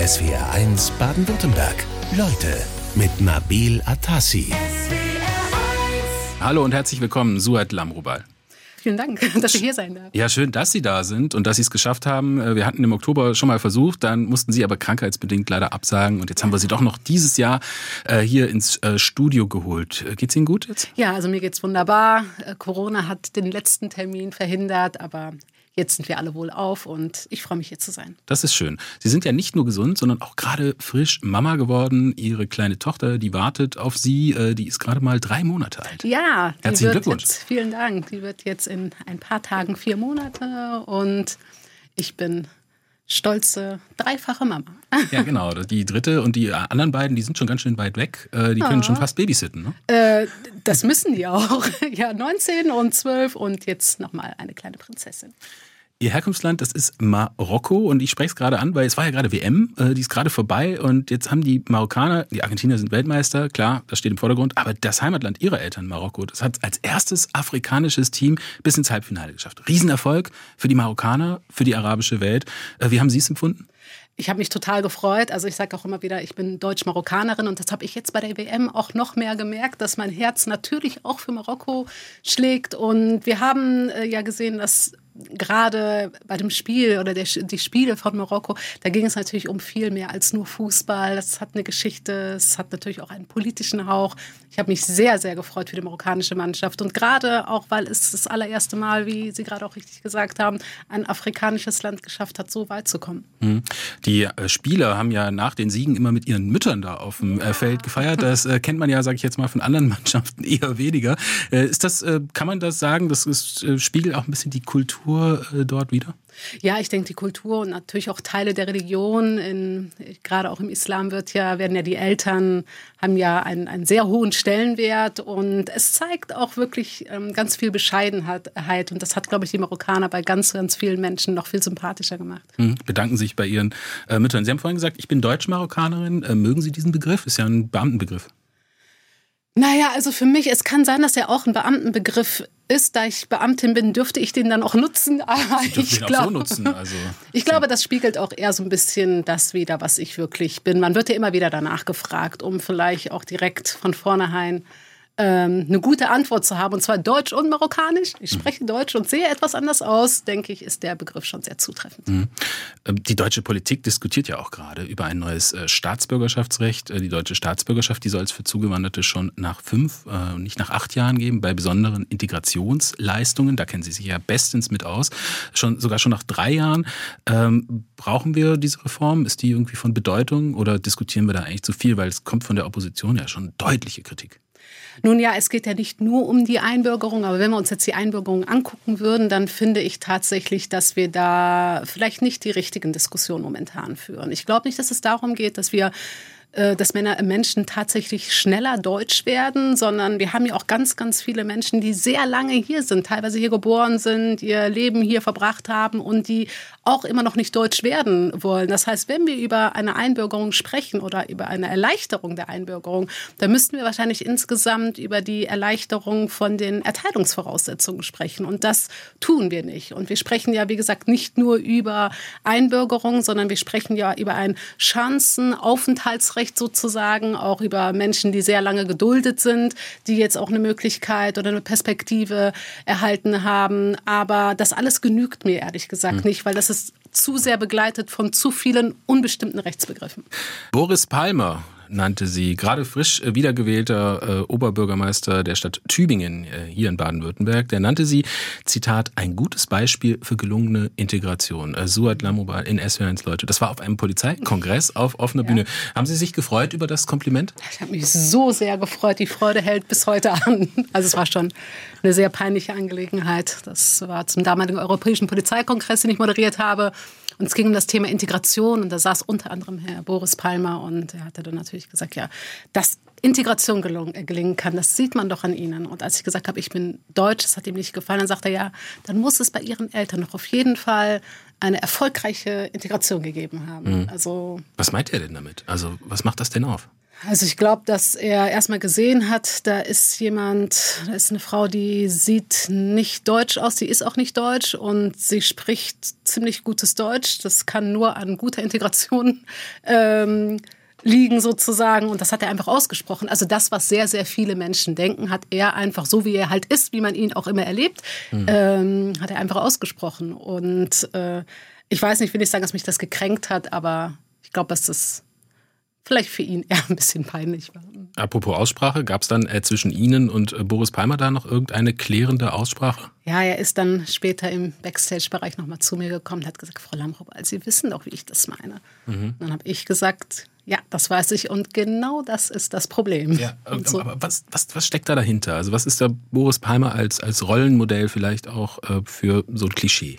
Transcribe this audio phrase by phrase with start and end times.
[0.00, 1.84] SWR1 Baden-Württemberg.
[2.16, 2.56] Leute
[2.94, 4.50] mit Nabil Atassi.
[6.40, 8.24] Hallo und herzlich willkommen, Suat Lamrubal.
[8.78, 10.08] Vielen Dank, dass ich hier sein darf.
[10.14, 12.40] Ja, schön, dass Sie da sind und dass Sie es geschafft haben.
[12.40, 16.22] Äh, wir hatten im Oktober schon mal versucht, dann mussten Sie aber krankheitsbedingt leider absagen
[16.22, 17.60] und jetzt haben wir Sie doch noch dieses Jahr
[18.06, 20.06] äh, hier ins äh, Studio geholt.
[20.16, 20.88] Geht's Ihnen gut jetzt?
[20.94, 22.24] Ja, also mir geht's wunderbar.
[22.56, 25.34] Corona hat den letzten Termin verhindert, aber
[25.80, 28.14] Jetzt sind wir alle wohl auf und ich freue mich hier zu sein.
[28.26, 28.76] Das ist schön.
[28.98, 32.12] Sie sind ja nicht nur gesund, sondern auch gerade frisch Mama geworden.
[32.18, 36.04] Ihre kleine Tochter, die wartet auf Sie, äh, die ist gerade mal drei Monate alt.
[36.04, 37.22] Ja, herzlichen Glückwunsch.
[37.22, 38.10] Jetzt, vielen Dank.
[38.10, 41.38] Die wird jetzt in ein paar Tagen vier Monate und
[41.96, 42.46] ich bin
[43.06, 44.74] stolze dreifache Mama.
[45.10, 45.54] Ja, genau.
[45.54, 48.28] Die dritte und die anderen beiden, die sind schon ganz schön weit weg.
[48.32, 48.82] Äh, die können oh.
[48.84, 49.74] schon fast babysitten, ne?
[49.86, 50.26] Äh,
[50.64, 51.66] das müssen die auch.
[51.90, 55.32] Ja, 19 und 12 und jetzt nochmal eine kleine Prinzessin.
[56.02, 59.10] Ihr Herkunftsland, das ist Marokko und ich spreche es gerade an, weil es war ja
[59.10, 62.90] gerade WM, äh, die ist gerade vorbei und jetzt haben die Marokkaner, die Argentinier sind
[62.90, 66.78] Weltmeister, klar, das steht im Vordergrund, aber das Heimatland ihrer Eltern, Marokko, das hat als
[66.78, 69.68] erstes afrikanisches Team bis ins Halbfinale geschafft.
[69.68, 72.46] Riesenerfolg für die Marokkaner, für die arabische Welt.
[72.78, 73.68] Äh, wie haben Sie es empfunden?
[74.16, 75.30] Ich habe mich total gefreut.
[75.30, 78.20] Also ich sage auch immer wieder, ich bin Deutsch-Marokkanerin und das habe ich jetzt bei
[78.20, 81.86] der WM auch noch mehr gemerkt, dass mein Herz natürlich auch für Marokko
[82.22, 82.74] schlägt.
[82.74, 87.96] Und wir haben äh, ja gesehen, dass gerade bei dem Spiel oder der, die Spiele
[87.96, 91.16] von Marokko, da ging es natürlich um viel mehr als nur Fußball.
[91.16, 94.16] Das hat eine Geschichte, es hat natürlich auch einen politischen Hauch.
[94.50, 98.10] Ich habe mich sehr, sehr gefreut für die marokkanische Mannschaft und gerade auch, weil es
[98.10, 102.50] das allererste Mal, wie Sie gerade auch richtig gesagt haben, ein afrikanisches Land geschafft hat,
[102.50, 103.24] so weit zu kommen.
[103.40, 103.62] Mhm.
[104.06, 107.38] Die äh, Spieler haben ja nach den Siegen immer mit ihren Müttern da auf dem
[107.38, 107.50] ja.
[107.50, 108.20] Äh, Feld gefeiert.
[108.30, 111.16] Das äh, kennt man ja, sage ich jetzt mal, von anderen Mannschaften eher weniger.
[111.50, 113.08] Ist das, kann man das sagen?
[113.08, 116.14] Das ist, spiegelt auch ein bisschen die Kultur Kultur äh, dort wieder?
[116.62, 120.68] Ja, ich denke, die Kultur und natürlich auch Teile der Religion, in, gerade auch im
[120.68, 122.64] Islam wird ja, werden ja die Eltern,
[123.02, 127.70] haben ja einen, einen sehr hohen Stellenwert und es zeigt auch wirklich ähm, ganz viel
[127.70, 131.62] Bescheidenheit und das hat, glaube ich, die Marokkaner bei ganz, ganz vielen Menschen noch viel
[131.62, 132.44] sympathischer gemacht.
[132.56, 133.74] Hm, bedanken sich bei Ihren
[134.08, 134.44] äh, Müttern.
[134.44, 136.22] Sie haben vorhin gesagt, ich bin Deutsch-Marokkanerin.
[136.22, 137.26] Äh, mögen Sie diesen Begriff?
[137.26, 138.28] Ist ja ein Beamtenbegriff.
[139.56, 142.96] Naja, also für mich, es kann sein, dass er auch ein Beamtenbegriff ist.
[142.96, 145.20] Da ich Beamtin bin, dürfte ich den dann auch nutzen.
[145.26, 146.94] Aber ich, glaub, so nutzen, also.
[147.32, 150.80] ich glaube, das spiegelt auch eher so ein bisschen das wider, was ich wirklich bin.
[150.80, 154.64] Man wird ja immer wieder danach gefragt, um vielleicht auch direkt von vornherein
[155.20, 158.14] ähm, eine gute Antwort zu haben, und zwar Deutsch und Marokkanisch.
[158.20, 161.58] Ich spreche Deutsch und sehe etwas anders aus, denke ich, ist der Begriff schon sehr
[161.58, 162.08] zutreffend.
[162.08, 162.28] Mhm.
[162.86, 166.90] Ähm, die deutsche Politik diskutiert ja auch gerade über ein neues äh, Staatsbürgerschaftsrecht.
[166.90, 170.70] Äh, die deutsche Staatsbürgerschaft, die soll es für Zugewanderte schon nach fünf äh, nicht nach
[170.70, 173.56] acht Jahren geben, bei besonderen Integrationsleistungen.
[173.56, 175.10] Da kennen Sie sich ja bestens mit aus.
[175.52, 176.86] Schon, sogar schon nach drei Jahren.
[177.26, 179.26] Ähm, brauchen wir diese Reform?
[179.26, 181.98] Ist die irgendwie von Bedeutung oder diskutieren wir da eigentlich zu viel?
[181.98, 184.40] Weil es kommt von der Opposition ja schon deutliche Kritik.
[185.02, 187.86] Nun ja, es geht ja nicht nur um die Einbürgerung, aber wenn wir uns jetzt
[187.86, 192.92] die Einbürgerung angucken würden, dann finde ich tatsächlich, dass wir da vielleicht nicht die richtigen
[192.92, 194.30] Diskussionen momentan führen.
[194.30, 195.90] Ich glaube nicht, dass es darum geht, dass wir
[196.52, 201.22] äh, dass Männer, Menschen tatsächlich schneller deutsch werden, sondern wir haben ja auch ganz, ganz
[201.22, 205.68] viele Menschen, die sehr lange hier sind, teilweise hier geboren sind, ihr Leben hier verbracht
[205.68, 206.48] haben und die
[206.82, 208.68] auch immer noch nicht deutsch werden wollen.
[208.68, 213.52] Das heißt, wenn wir über eine Einbürgerung sprechen oder über eine Erleichterung der Einbürgerung, dann
[213.52, 218.46] müssten wir wahrscheinlich insgesamt über die Erleichterung von den Erteilungsvoraussetzungen sprechen.
[218.46, 218.88] Und das
[219.20, 219.92] tun wir nicht.
[219.92, 222.10] Und wir sprechen ja, wie gesagt, nicht nur über
[222.44, 228.86] Einbürgerung, sondern wir sprechen ja über ein Chancenaufenthaltsrecht sozusagen, auch über Menschen, die sehr lange
[228.86, 229.74] geduldet sind,
[230.06, 232.54] die jetzt auch eine Möglichkeit oder eine Perspektive
[232.86, 233.96] erhalten haben.
[234.06, 236.30] Aber das alles genügt mir ehrlich gesagt mhm.
[236.30, 236.79] nicht, weil das ist
[237.10, 240.24] zu sehr begleitet von zu vielen unbestimmten Rechtsbegriffen.
[240.72, 246.88] Boris Palmer nannte sie, gerade frisch äh, wiedergewählter äh, Oberbürgermeister der Stadt Tübingen äh, hier
[246.88, 248.24] in Baden-Württemberg, der nannte sie,
[248.64, 251.74] Zitat, ein gutes Beispiel für gelungene Integration.
[251.74, 253.46] Äh, Suat Lamobal in SW1 Leute.
[253.46, 255.48] Das war auf einem Polizeikongress auf offener ja.
[255.48, 255.64] Bühne.
[255.94, 257.54] Haben Sie sich gefreut über das Kompliment?
[257.72, 259.18] Ich habe mich so sehr gefreut.
[259.18, 260.68] Die Freude hält bis heute an.
[260.92, 261.52] Also es war schon
[262.02, 263.58] eine sehr peinliche Angelegenheit.
[263.64, 266.92] Das war zum damaligen Europäischen Polizeikongress, den ich moderiert habe.
[267.40, 270.82] Und es ging um das Thema Integration und da saß unter anderem Herr Boris Palmer
[270.82, 272.28] und er hatte dann natürlich gesagt, ja,
[272.74, 275.86] dass Integration gelungen, äh, gelingen kann, das sieht man doch an Ihnen.
[275.86, 278.44] Und als ich gesagt habe, ich bin Deutsch, das hat ihm nicht gefallen, dann sagt
[278.44, 278.72] er, ja,
[279.04, 281.22] dann muss es bei Ihren Eltern noch auf jeden Fall
[281.60, 284.02] eine erfolgreiche Integration gegeben haben.
[284.02, 284.08] Mhm.
[284.10, 285.64] Also Was meint er denn damit?
[285.66, 286.88] Also was macht das denn auf?
[287.28, 291.66] Also ich glaube, dass er erstmal gesehen hat, da ist jemand, da ist eine Frau,
[291.66, 296.94] die sieht nicht deutsch aus, die ist auch nicht deutsch und sie spricht ziemlich gutes
[296.94, 297.38] Deutsch.
[297.42, 299.44] Das kann nur an guter Integration
[299.84, 300.60] ähm,
[301.02, 303.28] liegen sozusagen und das hat er einfach ausgesprochen.
[303.28, 306.66] Also das, was sehr, sehr viele Menschen denken, hat er einfach so, wie er halt
[306.66, 308.00] ist, wie man ihn auch immer erlebt,
[308.30, 308.46] mhm.
[308.48, 310.32] ähm, hat er einfach ausgesprochen.
[310.32, 311.42] Und äh,
[311.90, 314.86] ich weiß nicht, will ich sagen, dass mich das gekränkt hat, aber ich glaube, dass
[314.86, 315.22] das
[316.10, 317.82] vielleicht für ihn eher ein bisschen peinlich war.
[318.16, 321.94] Apropos Aussprache, gab es dann äh, zwischen Ihnen und äh, Boris Palmer da noch irgendeine
[321.94, 323.12] klärende Aussprache?
[323.24, 326.96] Ja, er ist dann später im Backstage-Bereich nochmal zu mir gekommen und hat gesagt, Frau
[326.96, 328.80] Lamrobal, Sie wissen doch, wie ich das meine.
[329.06, 329.34] Mhm.
[329.38, 333.38] Dann habe ich gesagt, ja, das weiß ich und genau das ist das Problem.
[333.38, 333.52] Ja,
[333.84, 334.00] so.
[334.00, 335.54] aber was, was, was steckt da dahinter?
[335.54, 339.74] Also was ist da Boris Palmer als, als Rollenmodell vielleicht auch äh, für so ein
[339.76, 340.18] Klischee?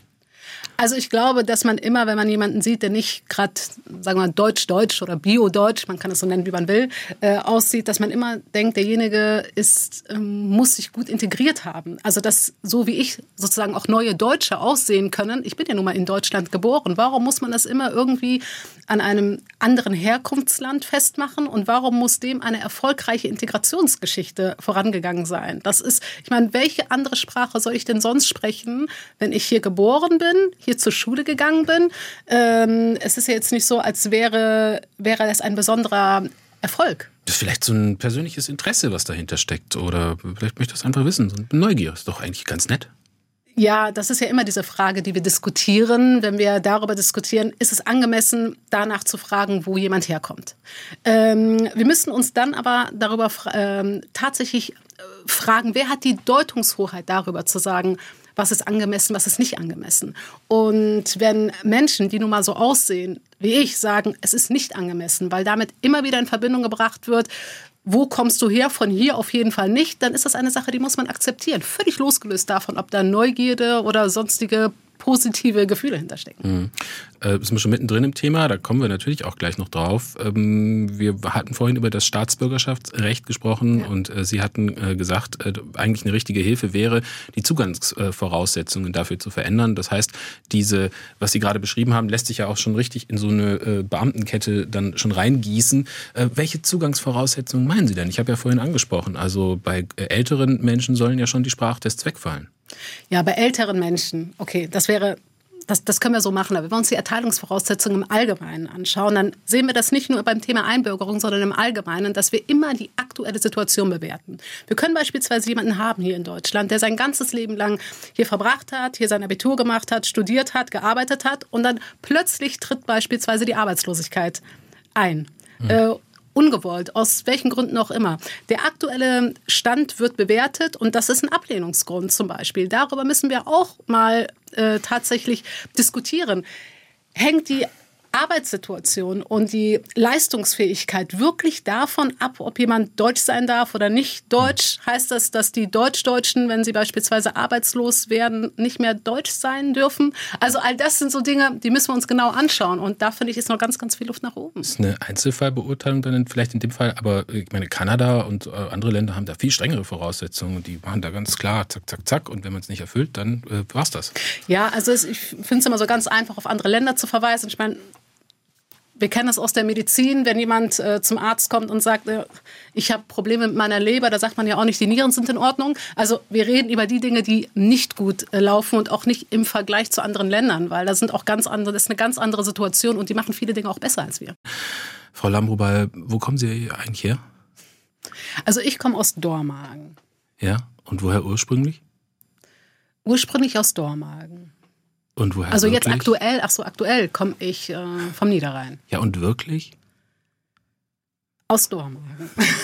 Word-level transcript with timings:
Also 0.81 0.95
ich 0.95 1.11
glaube, 1.11 1.43
dass 1.43 1.63
man 1.63 1.77
immer, 1.77 2.07
wenn 2.07 2.15
man 2.15 2.27
jemanden 2.27 2.63
sieht, 2.63 2.81
der 2.81 2.89
nicht 2.89 3.29
gerade, 3.29 3.53
sagen 4.01 4.17
wir 4.17 4.25
mal, 4.25 4.31
deutsch-deutsch 4.31 5.03
oder 5.03 5.15
bio-deutsch, 5.15 5.87
man 5.87 5.99
kann 5.99 6.09
es 6.09 6.21
so 6.21 6.25
nennen, 6.25 6.47
wie 6.47 6.51
man 6.51 6.67
will, 6.67 6.89
äh, 7.19 7.37
aussieht, 7.37 7.87
dass 7.87 7.99
man 7.99 8.09
immer 8.09 8.37
denkt, 8.55 8.77
derjenige 8.77 9.43
ist, 9.53 10.05
ähm, 10.09 10.49
muss 10.49 10.77
sich 10.77 10.91
gut 10.91 11.07
integriert 11.07 11.65
haben. 11.65 11.97
Also 12.01 12.19
dass 12.19 12.53
so 12.63 12.87
wie 12.87 12.95
ich 12.95 13.21
sozusagen 13.35 13.75
auch 13.75 13.87
neue 13.89 14.15
Deutsche 14.15 14.57
aussehen 14.57 15.11
können. 15.11 15.43
Ich 15.43 15.55
bin 15.55 15.67
ja 15.67 15.75
nun 15.75 15.85
mal 15.85 15.95
in 15.95 16.07
Deutschland 16.07 16.51
geboren. 16.51 16.97
Warum 16.97 17.25
muss 17.25 17.41
man 17.41 17.51
das 17.51 17.67
immer 17.67 17.91
irgendwie 17.91 18.41
an 18.87 19.01
einem 19.01 19.37
anderen 19.59 19.93
Herkunftsland 19.93 20.83
festmachen 20.83 21.45
und 21.45 21.67
warum 21.67 21.95
muss 21.99 22.19
dem 22.19 22.41
eine 22.41 22.59
erfolgreiche 22.59 23.27
Integrationsgeschichte 23.27 24.57
vorangegangen 24.59 25.27
sein? 25.27 25.59
Das 25.61 25.79
ist, 25.79 26.01
ich 26.23 26.31
meine, 26.31 26.55
welche 26.55 26.89
andere 26.89 27.15
Sprache 27.15 27.59
soll 27.59 27.75
ich 27.75 27.85
denn 27.85 28.01
sonst 28.01 28.27
sprechen, 28.27 28.87
wenn 29.19 29.31
ich 29.31 29.45
hier 29.45 29.61
geboren 29.61 30.17
bin, 30.17 30.35
hier 30.57 30.70
zur 30.77 30.91
Schule 30.91 31.23
gegangen 31.23 31.65
bin. 31.65 31.89
Ähm, 32.27 32.97
es 33.01 33.18
ist 33.18 33.27
ja 33.27 33.33
jetzt 33.33 33.51
nicht 33.51 33.65
so, 33.65 33.79
als 33.79 34.12
wäre, 34.12 34.81
wäre 34.97 35.29
es 35.29 35.41
ein 35.41 35.56
besonderer 35.56 36.23
Erfolg. 36.62 37.09
Das 37.25 37.35
ist 37.35 37.39
vielleicht 37.39 37.63
so 37.63 37.73
ein 37.73 37.97
persönliches 37.97 38.50
Interesse, 38.50 38.91
was 38.91 39.03
dahinter 39.03 39.38
steckt. 39.38 39.75
Oder 39.75 40.18
vielleicht 40.21 40.59
möchte 40.59 40.73
ich 40.73 40.79
das 40.79 40.85
einfach 40.85 41.06
wissen. 41.06 41.29
So 41.29 41.35
Neugier 41.51 41.94
ist 41.94 42.07
doch 42.07 42.21
eigentlich 42.21 42.45
ganz 42.45 42.68
nett. 42.69 42.89
Ja, 43.56 43.91
das 43.91 44.09
ist 44.09 44.21
ja 44.21 44.27
immer 44.27 44.44
diese 44.44 44.63
Frage, 44.63 45.01
die 45.01 45.13
wir 45.13 45.21
diskutieren. 45.21 46.21
Wenn 46.21 46.38
wir 46.38 46.59
darüber 46.59 46.95
diskutieren, 46.95 47.53
ist 47.59 47.71
es 47.71 47.85
angemessen, 47.85 48.57
danach 48.69 49.03
zu 49.03 49.17
fragen, 49.17 49.65
wo 49.65 49.77
jemand 49.77 50.07
herkommt. 50.07 50.56
Ähm, 51.03 51.69
wir 51.75 51.85
müssen 51.85 52.12
uns 52.12 52.33
dann 52.33 52.53
aber 52.53 52.89
darüber 52.94 53.29
ähm, 53.53 54.01
tatsächlich 54.13 54.71
äh, 54.71 54.75
fragen, 55.25 55.75
wer 55.75 55.89
hat 55.89 56.06
die 56.06 56.17
Deutungshoheit 56.24 57.09
darüber 57.09 57.45
zu 57.45 57.59
sagen, 57.59 57.97
was 58.41 58.51
ist 58.51 58.67
angemessen, 58.67 59.15
was 59.15 59.27
ist 59.27 59.39
nicht 59.39 59.59
angemessen. 59.59 60.15
Und 60.47 61.19
wenn 61.19 61.51
Menschen, 61.63 62.09
die 62.09 62.19
nun 62.19 62.31
mal 62.31 62.43
so 62.43 62.55
aussehen 62.55 63.19
wie 63.39 63.53
ich, 63.53 63.77
sagen, 63.77 64.15
es 64.21 64.33
ist 64.33 64.49
nicht 64.49 64.75
angemessen, 64.75 65.31
weil 65.31 65.43
damit 65.43 65.73
immer 65.81 66.03
wieder 66.03 66.19
in 66.19 66.27
Verbindung 66.27 66.63
gebracht 66.63 67.07
wird, 67.07 67.27
wo 67.83 68.05
kommst 68.05 68.41
du 68.41 68.49
her? 68.49 68.69
Von 68.69 68.91
hier 68.91 69.17
auf 69.17 69.33
jeden 69.33 69.51
Fall 69.51 69.69
nicht. 69.69 70.03
Dann 70.03 70.13
ist 70.13 70.25
das 70.25 70.35
eine 70.35 70.51
Sache, 70.51 70.71
die 70.71 70.79
muss 70.79 70.97
man 70.97 71.07
akzeptieren. 71.07 71.61
Völlig 71.61 71.97
losgelöst 71.97 72.49
davon, 72.49 72.77
ob 72.77 72.91
da 72.91 73.01
Neugierde 73.03 73.81
oder 73.83 74.09
sonstige 74.09 74.71
positive 75.01 75.65
Gefühle 75.65 75.98
hinterstecken. 75.98 76.51
Mhm. 76.51 76.69
Äh, 77.21 77.39
sind 77.39 77.53
wir 77.53 77.59
schon 77.59 77.71
mittendrin 77.71 78.03
im 78.03 78.13
Thema, 78.13 78.48
da 78.48 78.57
kommen 78.57 78.81
wir 78.81 78.88
natürlich 78.88 79.25
auch 79.25 79.36
gleich 79.36 79.57
noch 79.57 79.68
drauf. 79.68 80.15
Ähm, 80.24 81.00
wir 81.00 81.15
hatten 81.24 81.56
vorhin 81.56 81.75
über 81.75 81.89
das 81.89 82.06
Staatsbürgerschaftsrecht 82.06 83.25
gesprochen 83.25 83.80
ja. 83.80 83.88
und 83.88 84.15
äh, 84.15 84.24
Sie 84.24 84.42
hatten 84.42 84.69
äh, 84.77 84.95
gesagt, 84.95 85.44
äh, 85.44 85.53
eigentlich 85.74 86.06
eine 86.06 86.13
richtige 86.13 86.39
Hilfe 86.39 86.74
wäre, 86.74 87.01
die 87.36 87.42
Zugangsvoraussetzungen 87.42 88.94
dafür 88.94 89.18
zu 89.18 89.31
verändern. 89.31 89.75
Das 89.75 89.89
heißt, 89.89 90.12
diese, 90.51 90.92
was 91.18 91.31
Sie 91.31 91.39
gerade 91.39 91.59
beschrieben 91.59 91.95
haben, 91.95 92.07
lässt 92.07 92.27
sich 92.27 92.38
ja 92.38 92.45
auch 92.45 92.57
schon 92.57 92.75
richtig 92.75 93.09
in 93.09 93.18
so 93.18 93.30
eine 93.30 93.53
äh, 93.56 93.83
Beamtenkette 93.83 94.68
dann 94.68 95.00
schon 95.00 95.12
reingießen. 95.12 95.88
Äh, 96.13 96.30
welche 96.36 96.62
Zugangsvoraussetzungen 96.62 97.65
meinen 97.65 97.88
Sie 97.88 97.95
denn? 97.95 98.07
Ich 98.07 98.19
habe 98.19 98.31
ja 98.31 98.36
vorhin 98.36 98.59
angesprochen, 98.59 99.15
also 99.15 99.59
bei 99.62 99.88
älteren 99.95 100.62
Menschen 100.62 100.95
sollen 100.95 101.18
ja 101.18 101.25
schon 101.25 101.42
die 101.42 101.50
Sprachtests 101.50 102.06
wegfallen. 102.06 102.50
Ja, 103.09 103.21
bei 103.21 103.33
älteren 103.33 103.79
Menschen, 103.79 104.33
okay, 104.38 104.68
das 104.69 104.88
wäre 104.88 105.18
das, 105.68 105.83
das, 105.83 106.00
können 106.00 106.13
wir 106.13 106.21
so 106.21 106.31
machen. 106.31 106.57
Aber 106.57 106.65
wenn 106.65 106.71
wir 106.71 106.77
uns 106.77 106.89
die 106.89 106.95
Erteilungsvoraussetzungen 106.95 108.01
im 108.01 108.12
Allgemeinen 108.12 108.68
anschauen, 108.68 109.15
dann 109.15 109.31
sehen 109.45 109.68
wir 109.68 109.73
das 109.73 109.91
nicht 109.91 110.09
nur 110.09 110.21
beim 110.23 110.41
Thema 110.41 110.65
Einbürgerung, 110.65 111.19
sondern 111.19 111.41
im 111.41 111.53
Allgemeinen, 111.53 112.13
dass 112.13 112.31
wir 112.31 112.47
immer 112.50 112.73
die 112.73 112.89
aktuelle 112.97 113.39
Situation 113.39 113.89
bewerten. 113.89 114.38
Wir 114.68 114.75
können 114.75 114.94
beispielsweise 114.94 115.50
jemanden 115.50 115.77
haben 115.77 116.03
hier 116.03 116.15
in 116.15 116.23
Deutschland, 116.23 116.71
der 116.71 116.79
sein 116.79 116.97
ganzes 116.97 117.31
Leben 117.31 117.56
lang 117.56 117.79
hier 118.13 118.25
verbracht 118.25 118.71
hat, 118.71 118.97
hier 118.97 119.07
sein 119.07 119.24
Abitur 119.24 119.56
gemacht 119.56 119.91
hat, 119.91 120.06
studiert 120.06 120.53
hat, 120.53 120.71
gearbeitet 120.71 121.25
hat 121.25 121.45
und 121.51 121.63
dann 121.63 121.79
plötzlich 122.01 122.59
tritt 122.59 122.85
beispielsweise 122.85 123.45
die 123.45 123.56
Arbeitslosigkeit 123.56 124.41
ein. 124.94 125.27
Mhm. 125.59 126.00
Ungewollt, 126.33 126.95
aus 126.95 127.25
welchen 127.25 127.49
Gründen 127.49 127.77
auch 127.77 127.91
immer. 127.91 128.17
Der 128.49 128.65
aktuelle 128.65 129.33
Stand 129.47 129.99
wird 129.99 130.17
bewertet 130.17 130.75
und 130.77 130.95
das 130.95 131.09
ist 131.09 131.23
ein 131.23 131.29
Ablehnungsgrund 131.29 132.11
zum 132.11 132.27
Beispiel. 132.27 132.67
Darüber 132.67 133.03
müssen 133.03 133.29
wir 133.29 133.47
auch 133.47 133.75
mal 133.87 134.27
äh, 134.53 134.79
tatsächlich 134.79 135.43
diskutieren. 135.77 136.45
Hängt 137.13 137.49
die 137.49 137.65
Arbeitssituation 138.11 139.21
und 139.23 139.53
die 139.53 139.79
Leistungsfähigkeit 139.95 141.19
wirklich 141.19 141.63
davon 141.63 142.13
ab, 142.19 142.35
ob 142.39 142.59
jemand 142.59 142.99
deutsch 142.99 143.21
sein 143.21 143.47
darf 143.47 143.75
oder 143.75 143.89
nicht 143.89 144.31
deutsch? 144.31 144.79
Heißt 144.85 145.11
das, 145.11 145.31
dass 145.31 145.51
die 145.51 145.69
Deutschdeutschen, 145.69 146.49
wenn 146.49 146.63
sie 146.63 146.71
beispielsweise 146.71 147.35
arbeitslos 147.35 148.09
werden, 148.09 148.51
nicht 148.57 148.79
mehr 148.79 148.93
deutsch 148.93 149.31
sein 149.31 149.73
dürfen? 149.73 150.13
Also 150.39 150.59
all 150.59 150.75
das 150.75 150.99
sind 150.99 151.11
so 151.11 151.21
Dinge, 151.21 151.59
die 151.63 151.69
müssen 151.69 151.89
wir 151.89 151.95
uns 151.95 152.07
genau 152.07 152.29
anschauen. 152.29 152.79
Und 152.79 153.01
da 153.01 153.11
finde 153.11 153.31
ich, 153.31 153.37
ist 153.37 153.49
noch 153.49 153.57
ganz, 153.57 153.77
ganz 153.79 153.95
viel 153.95 154.07
Luft 154.07 154.23
nach 154.23 154.35
oben. 154.35 154.61
Das 154.61 154.71
ist 154.71 154.79
eine 154.79 154.95
Einzelfallbeurteilung 154.99 156.01
dann 156.01 156.27
vielleicht 156.27 156.53
in 156.53 156.59
dem 156.59 156.71
Fall, 156.71 156.95
aber 156.97 157.25
ich 157.31 157.51
meine, 157.51 157.67
Kanada 157.67 158.21
und 158.21 158.47
äh, 158.47 158.49
andere 158.49 158.91
Länder 158.91 159.15
haben 159.15 159.25
da 159.25 159.35
viel 159.35 159.51
strengere 159.51 159.83
Voraussetzungen. 159.83 160.63
Die 160.63 160.79
machen 160.83 161.01
da 161.01 161.09
ganz 161.09 161.37
klar, 161.37 161.67
zack, 161.69 161.89
zack, 161.89 162.07
zack. 162.07 162.29
Und 162.29 162.43
wenn 162.43 162.53
man 162.53 162.61
es 162.61 162.69
nicht 162.69 162.81
erfüllt, 162.81 163.17
dann 163.17 163.43
äh, 163.49 163.79
es 163.79 163.89
das. 163.89 164.11
Ja, 164.47 164.69
also 164.69 164.91
ich 164.91 165.17
finde 165.17 165.57
es 165.57 165.65
immer 165.65 165.77
so 165.77 165.85
ganz 165.85 166.07
einfach, 166.07 166.37
auf 166.37 166.45
andere 166.45 166.69
Länder 166.69 166.95
zu 166.95 167.07
verweisen. 167.07 167.47
Ich 167.47 167.57
meine, 167.57 167.77
wir 169.01 169.09
kennen 169.09 169.27
es 169.27 169.39
aus 169.39 169.53
der 169.53 169.63
Medizin, 169.63 170.25
wenn 170.25 170.39
jemand 170.39 170.80
äh, 170.80 171.01
zum 171.01 171.17
Arzt 171.17 171.50
kommt 171.50 171.70
und 171.72 171.81
sagt, 171.81 172.08
äh, 172.08 172.25
ich 172.74 172.91
habe 172.91 173.03
Probleme 173.08 173.48
mit 173.48 173.58
meiner 173.58 173.79
Leber, 173.79 174.10
da 174.10 174.20
sagt 174.20 174.38
man 174.38 174.48
ja 174.48 174.58
auch 174.58 174.65
nicht, 174.65 174.79
die 174.79 174.88
Nieren 174.88 175.12
sind 175.12 175.27
in 175.29 175.38
Ordnung. 175.38 175.77
Also 175.96 176.22
wir 176.29 176.48
reden 176.48 176.70
über 176.70 176.88
die 176.88 177.00
Dinge, 177.00 177.24
die 177.24 177.50
nicht 177.53 177.96
gut 177.96 178.31
äh, 178.31 178.39
laufen 178.39 178.77
und 178.77 178.91
auch 178.91 179.05
nicht 179.05 179.27
im 179.31 179.46
Vergleich 179.46 179.91
zu 179.91 180.01
anderen 180.03 180.29
Ländern, 180.29 180.70
weil 180.70 180.86
da 180.86 180.96
sind 180.96 181.13
auch 181.13 181.25
ganz 181.25 181.48
andere, 181.48 181.74
das 181.74 181.84
ist 181.84 181.89
eine 181.89 181.98
ganz 181.98 182.17
andere 182.17 182.43
Situation 182.43 182.98
und 182.98 183.10
die 183.10 183.13
machen 183.13 183.34
viele 183.34 183.53
Dinge 183.53 183.70
auch 183.70 183.79
besser 183.79 184.03
als 184.03 184.22
wir. 184.22 184.36
Frau 185.12 185.27
Lambrubal, 185.29 185.89
wo 185.93 186.20
kommen 186.20 186.38
Sie 186.38 186.70
eigentlich 186.72 187.03
her? 187.03 187.17
Also 188.46 188.60
ich 188.62 188.79
komme 188.79 188.98
aus 188.98 189.15
Dormagen. 189.15 189.98
Ja, 190.39 190.58
und 190.86 191.01
woher 191.01 191.25
ursprünglich? 191.25 191.81
Ursprünglich 193.03 193.58
aus 193.58 193.74
Dormagen. 193.74 194.50
Und 195.21 195.35
woher 195.35 195.51
Also 195.53 195.67
wirklich? 195.67 195.85
jetzt 195.85 195.93
aktuell, 195.93 196.39
ach 196.41 196.49
so, 196.49 196.63
aktuell 196.63 197.07
komme 197.07 197.35
ich 197.39 197.69
äh, 197.69 197.75
vom 198.13 198.29
Niederrhein. 198.29 198.79
Ja, 198.89 198.99
und 198.99 199.21
wirklich? 199.21 199.71
Aus 201.51 201.67
Dormagen. 201.67 202.00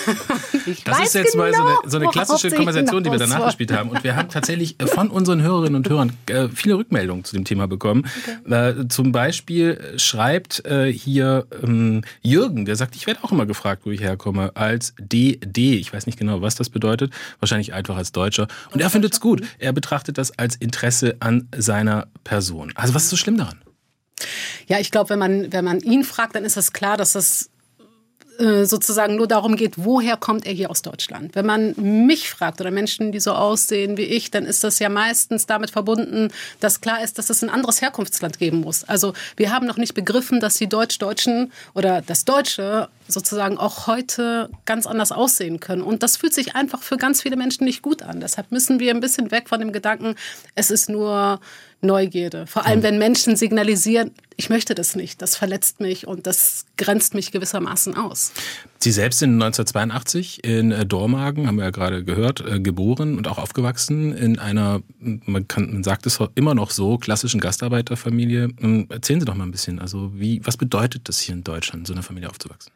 ich 0.66 0.86
das 0.86 1.02
ist 1.02 1.16
jetzt 1.16 1.34
genau, 1.34 1.44
mal 1.44 1.54
so 1.54 1.62
eine, 1.62 1.70
genau, 1.72 1.90
so 1.90 1.98
eine 1.98 2.08
klassische 2.08 2.52
Konversation, 2.52 3.04
die 3.04 3.12
wir 3.12 3.20
danach 3.20 3.48
gespielt 3.48 3.74
haben. 3.74 3.90
Und 3.90 4.02
wir 4.06 4.16
haben 4.16 4.30
tatsächlich 4.30 4.80
äh, 4.80 4.88
von 4.88 5.10
unseren 5.10 5.42
Hörerinnen 5.42 5.76
und 5.76 5.90
Hörern 5.90 6.14
äh, 6.28 6.48
viele 6.48 6.76
Rückmeldungen 6.76 7.26
zu 7.26 7.36
dem 7.36 7.44
Thema 7.44 7.68
bekommen. 7.68 8.08
Okay. 8.46 8.80
Äh, 8.80 8.88
zum 8.88 9.12
Beispiel 9.12 9.94
schreibt 9.98 10.64
hier 10.66 11.48
ähm, 11.62 12.04
Jürgen, 12.22 12.64
der 12.64 12.78
sagt, 12.78 12.96
ich 12.96 13.08
werde 13.08 13.26
auch 13.26 13.34
immer 13.34 13.46
gefragt, 13.46 13.82
wo 13.84 13.92
ich 13.92 14.00
herkomme, 14.00 14.56
als 14.56 14.94
DD. 14.98 15.76
Ich 15.76 15.92
weiß 15.92 16.06
nicht 16.06 16.18
genau, 16.18 16.42
was 16.42 16.56
das 16.56 16.70
bedeutet. 16.70 17.12
Wahrscheinlich 17.42 17.74
einfach 17.74 17.98
als 17.98 18.14
Deutscher. 18.14 18.48
Und 18.72 18.80
er 18.80 18.90
findet 18.90 19.12
es 19.12 19.20
gut. 19.20 19.42
Er 19.60 19.74
betrachtet 19.74 20.18
das 20.18 20.40
als 20.40 20.56
Interesse 20.56 21.18
an 21.20 21.50
seiner 21.58 22.08
Person. 22.24 22.72
Also 22.76 22.94
was 22.94 23.04
ist 23.04 23.10
so 23.10 23.18
schlimm 23.18 23.36
daran? 23.36 23.60
Ja, 24.68 24.80
ich 24.80 24.92
glaube, 24.92 25.10
wenn 25.10 25.20
man, 25.20 25.52
wenn 25.52 25.66
man 25.66 25.82
ihn 25.82 26.06
fragt, 26.06 26.36
dann 26.36 26.46
ist 26.46 26.56
es 26.56 26.72
klar, 26.72 26.96
dass 26.96 27.12
das 27.12 27.50
äh, 28.40 28.66
sozusagen 28.66 29.16
nur 29.16 29.28
darum 29.28 29.56
geht, 29.56 29.74
woher 29.78 30.18
kommt 30.18 30.46
er 30.46 30.54
hier 30.54 30.70
aus 30.70 30.82
Deutschland. 30.82 31.36
Wenn 31.36 31.46
man 31.46 31.74
mich 31.78 32.30
fragt 32.30 32.62
oder 32.62 32.72
Menschen, 32.72 33.12
die 33.12 33.20
so 33.20 33.32
aussehen 33.34 33.98
wie 33.98 34.04
ich, 34.04 34.32
dann 34.32 34.46
ist 34.46 34.64
das 34.64 34.80
ja 34.80 34.90
meistens 34.90 35.46
damit 35.46 35.72
verbunden, 35.72 36.30
dass 36.60 36.82
klar 36.82 37.04
ist, 37.04 37.18
dass 37.18 37.30
es 37.30 37.44
ein 37.44 37.50
anderes 37.50 37.82
Herkunftsland 37.82 38.40
geben 38.40 38.62
muss. 38.62 38.84
Also 38.84 39.14
wir 39.36 39.52
haben 39.52 39.66
noch 39.66 39.78
nicht 39.78 39.94
begriffen, 39.94 40.40
dass 40.40 40.56
die 40.56 40.68
Deutsch-Deutschen 40.68 41.52
oder 41.74 42.02
das 42.02 42.26
Deutsche 42.26 42.90
sozusagen 43.08 43.58
auch 43.58 43.88
heute 43.88 44.50
ganz 44.66 44.86
anders 44.86 45.12
aussehen 45.12 45.60
können. 45.60 45.82
Und 45.82 46.04
das 46.04 46.18
fühlt 46.18 46.34
sich 46.34 46.56
einfach 46.56 46.82
für 46.84 46.98
ganz 46.98 47.22
viele 47.22 47.38
Menschen 47.38 47.64
nicht 47.64 47.82
gut 47.82 48.04
an. 48.04 48.20
Deshalb 48.20 48.52
müssen 48.52 48.80
wir 48.80 48.94
ein 48.94 49.00
bisschen 49.00 49.32
weg 49.32 49.50
von 49.50 49.60
dem 49.60 49.72
Gedanken, 49.72 50.16
es 50.56 50.72
ist 50.72 50.90
nur 50.90 51.40
Neugierde. 51.82 52.48
Vor 52.48 52.66
allem, 52.66 52.82
wenn 52.82 52.98
Menschen 52.98 53.36
signalisieren, 53.36 54.12
ich 54.36 54.50
möchte 54.50 54.74
das 54.74 54.96
nicht, 54.96 55.22
das 55.22 55.36
verletzt 55.36 55.80
mich 55.80 56.08
und 56.08 56.26
das 56.26 56.66
grenzt 56.76 57.14
mich 57.14 57.32
gewissermaßen 57.32 57.96
aus. 57.96 58.32
Sie 58.80 58.92
selbst 58.92 59.20
sind 59.20 59.34
1982 59.34 60.44
in 60.44 60.72
äh, 60.72 60.86
Dormagen, 60.86 61.46
haben 61.48 61.58
wir 61.58 61.66
ja 61.66 61.70
gerade 61.72 62.04
gehört, 62.04 62.42
äh, 62.42 62.60
geboren 62.60 63.18
und 63.18 63.28
auch 63.28 63.38
aufgewachsen 63.38 64.16
in 64.16 64.40
einer, 64.40 64.82
man, 65.00 65.48
kann, 65.48 65.72
man 65.72 65.84
sagt 65.84 66.08
es 66.08 66.20
immer 66.36 66.56
noch 66.56 66.72
so, 66.72 66.98
klassischen 66.98 67.40
Gastarbeiterfamilie. 67.40 68.50
Ähm, 68.60 68.88
erzählen 68.90 69.20
Sie 69.20 69.26
doch 69.26 69.36
mal 69.36 69.46
ein 69.46 69.52
bisschen, 69.52 69.80
also 69.80 70.12
wie, 70.16 70.42
was 70.44 70.58
bedeutet 70.58 71.08
das 71.08 71.20
hier 71.20 71.36
in 71.36 71.44
Deutschland, 71.44 71.82
in 71.82 71.86
so 71.86 71.94
einer 71.94 72.04
Familie 72.04 72.30
aufzuwachsen? 72.30 72.72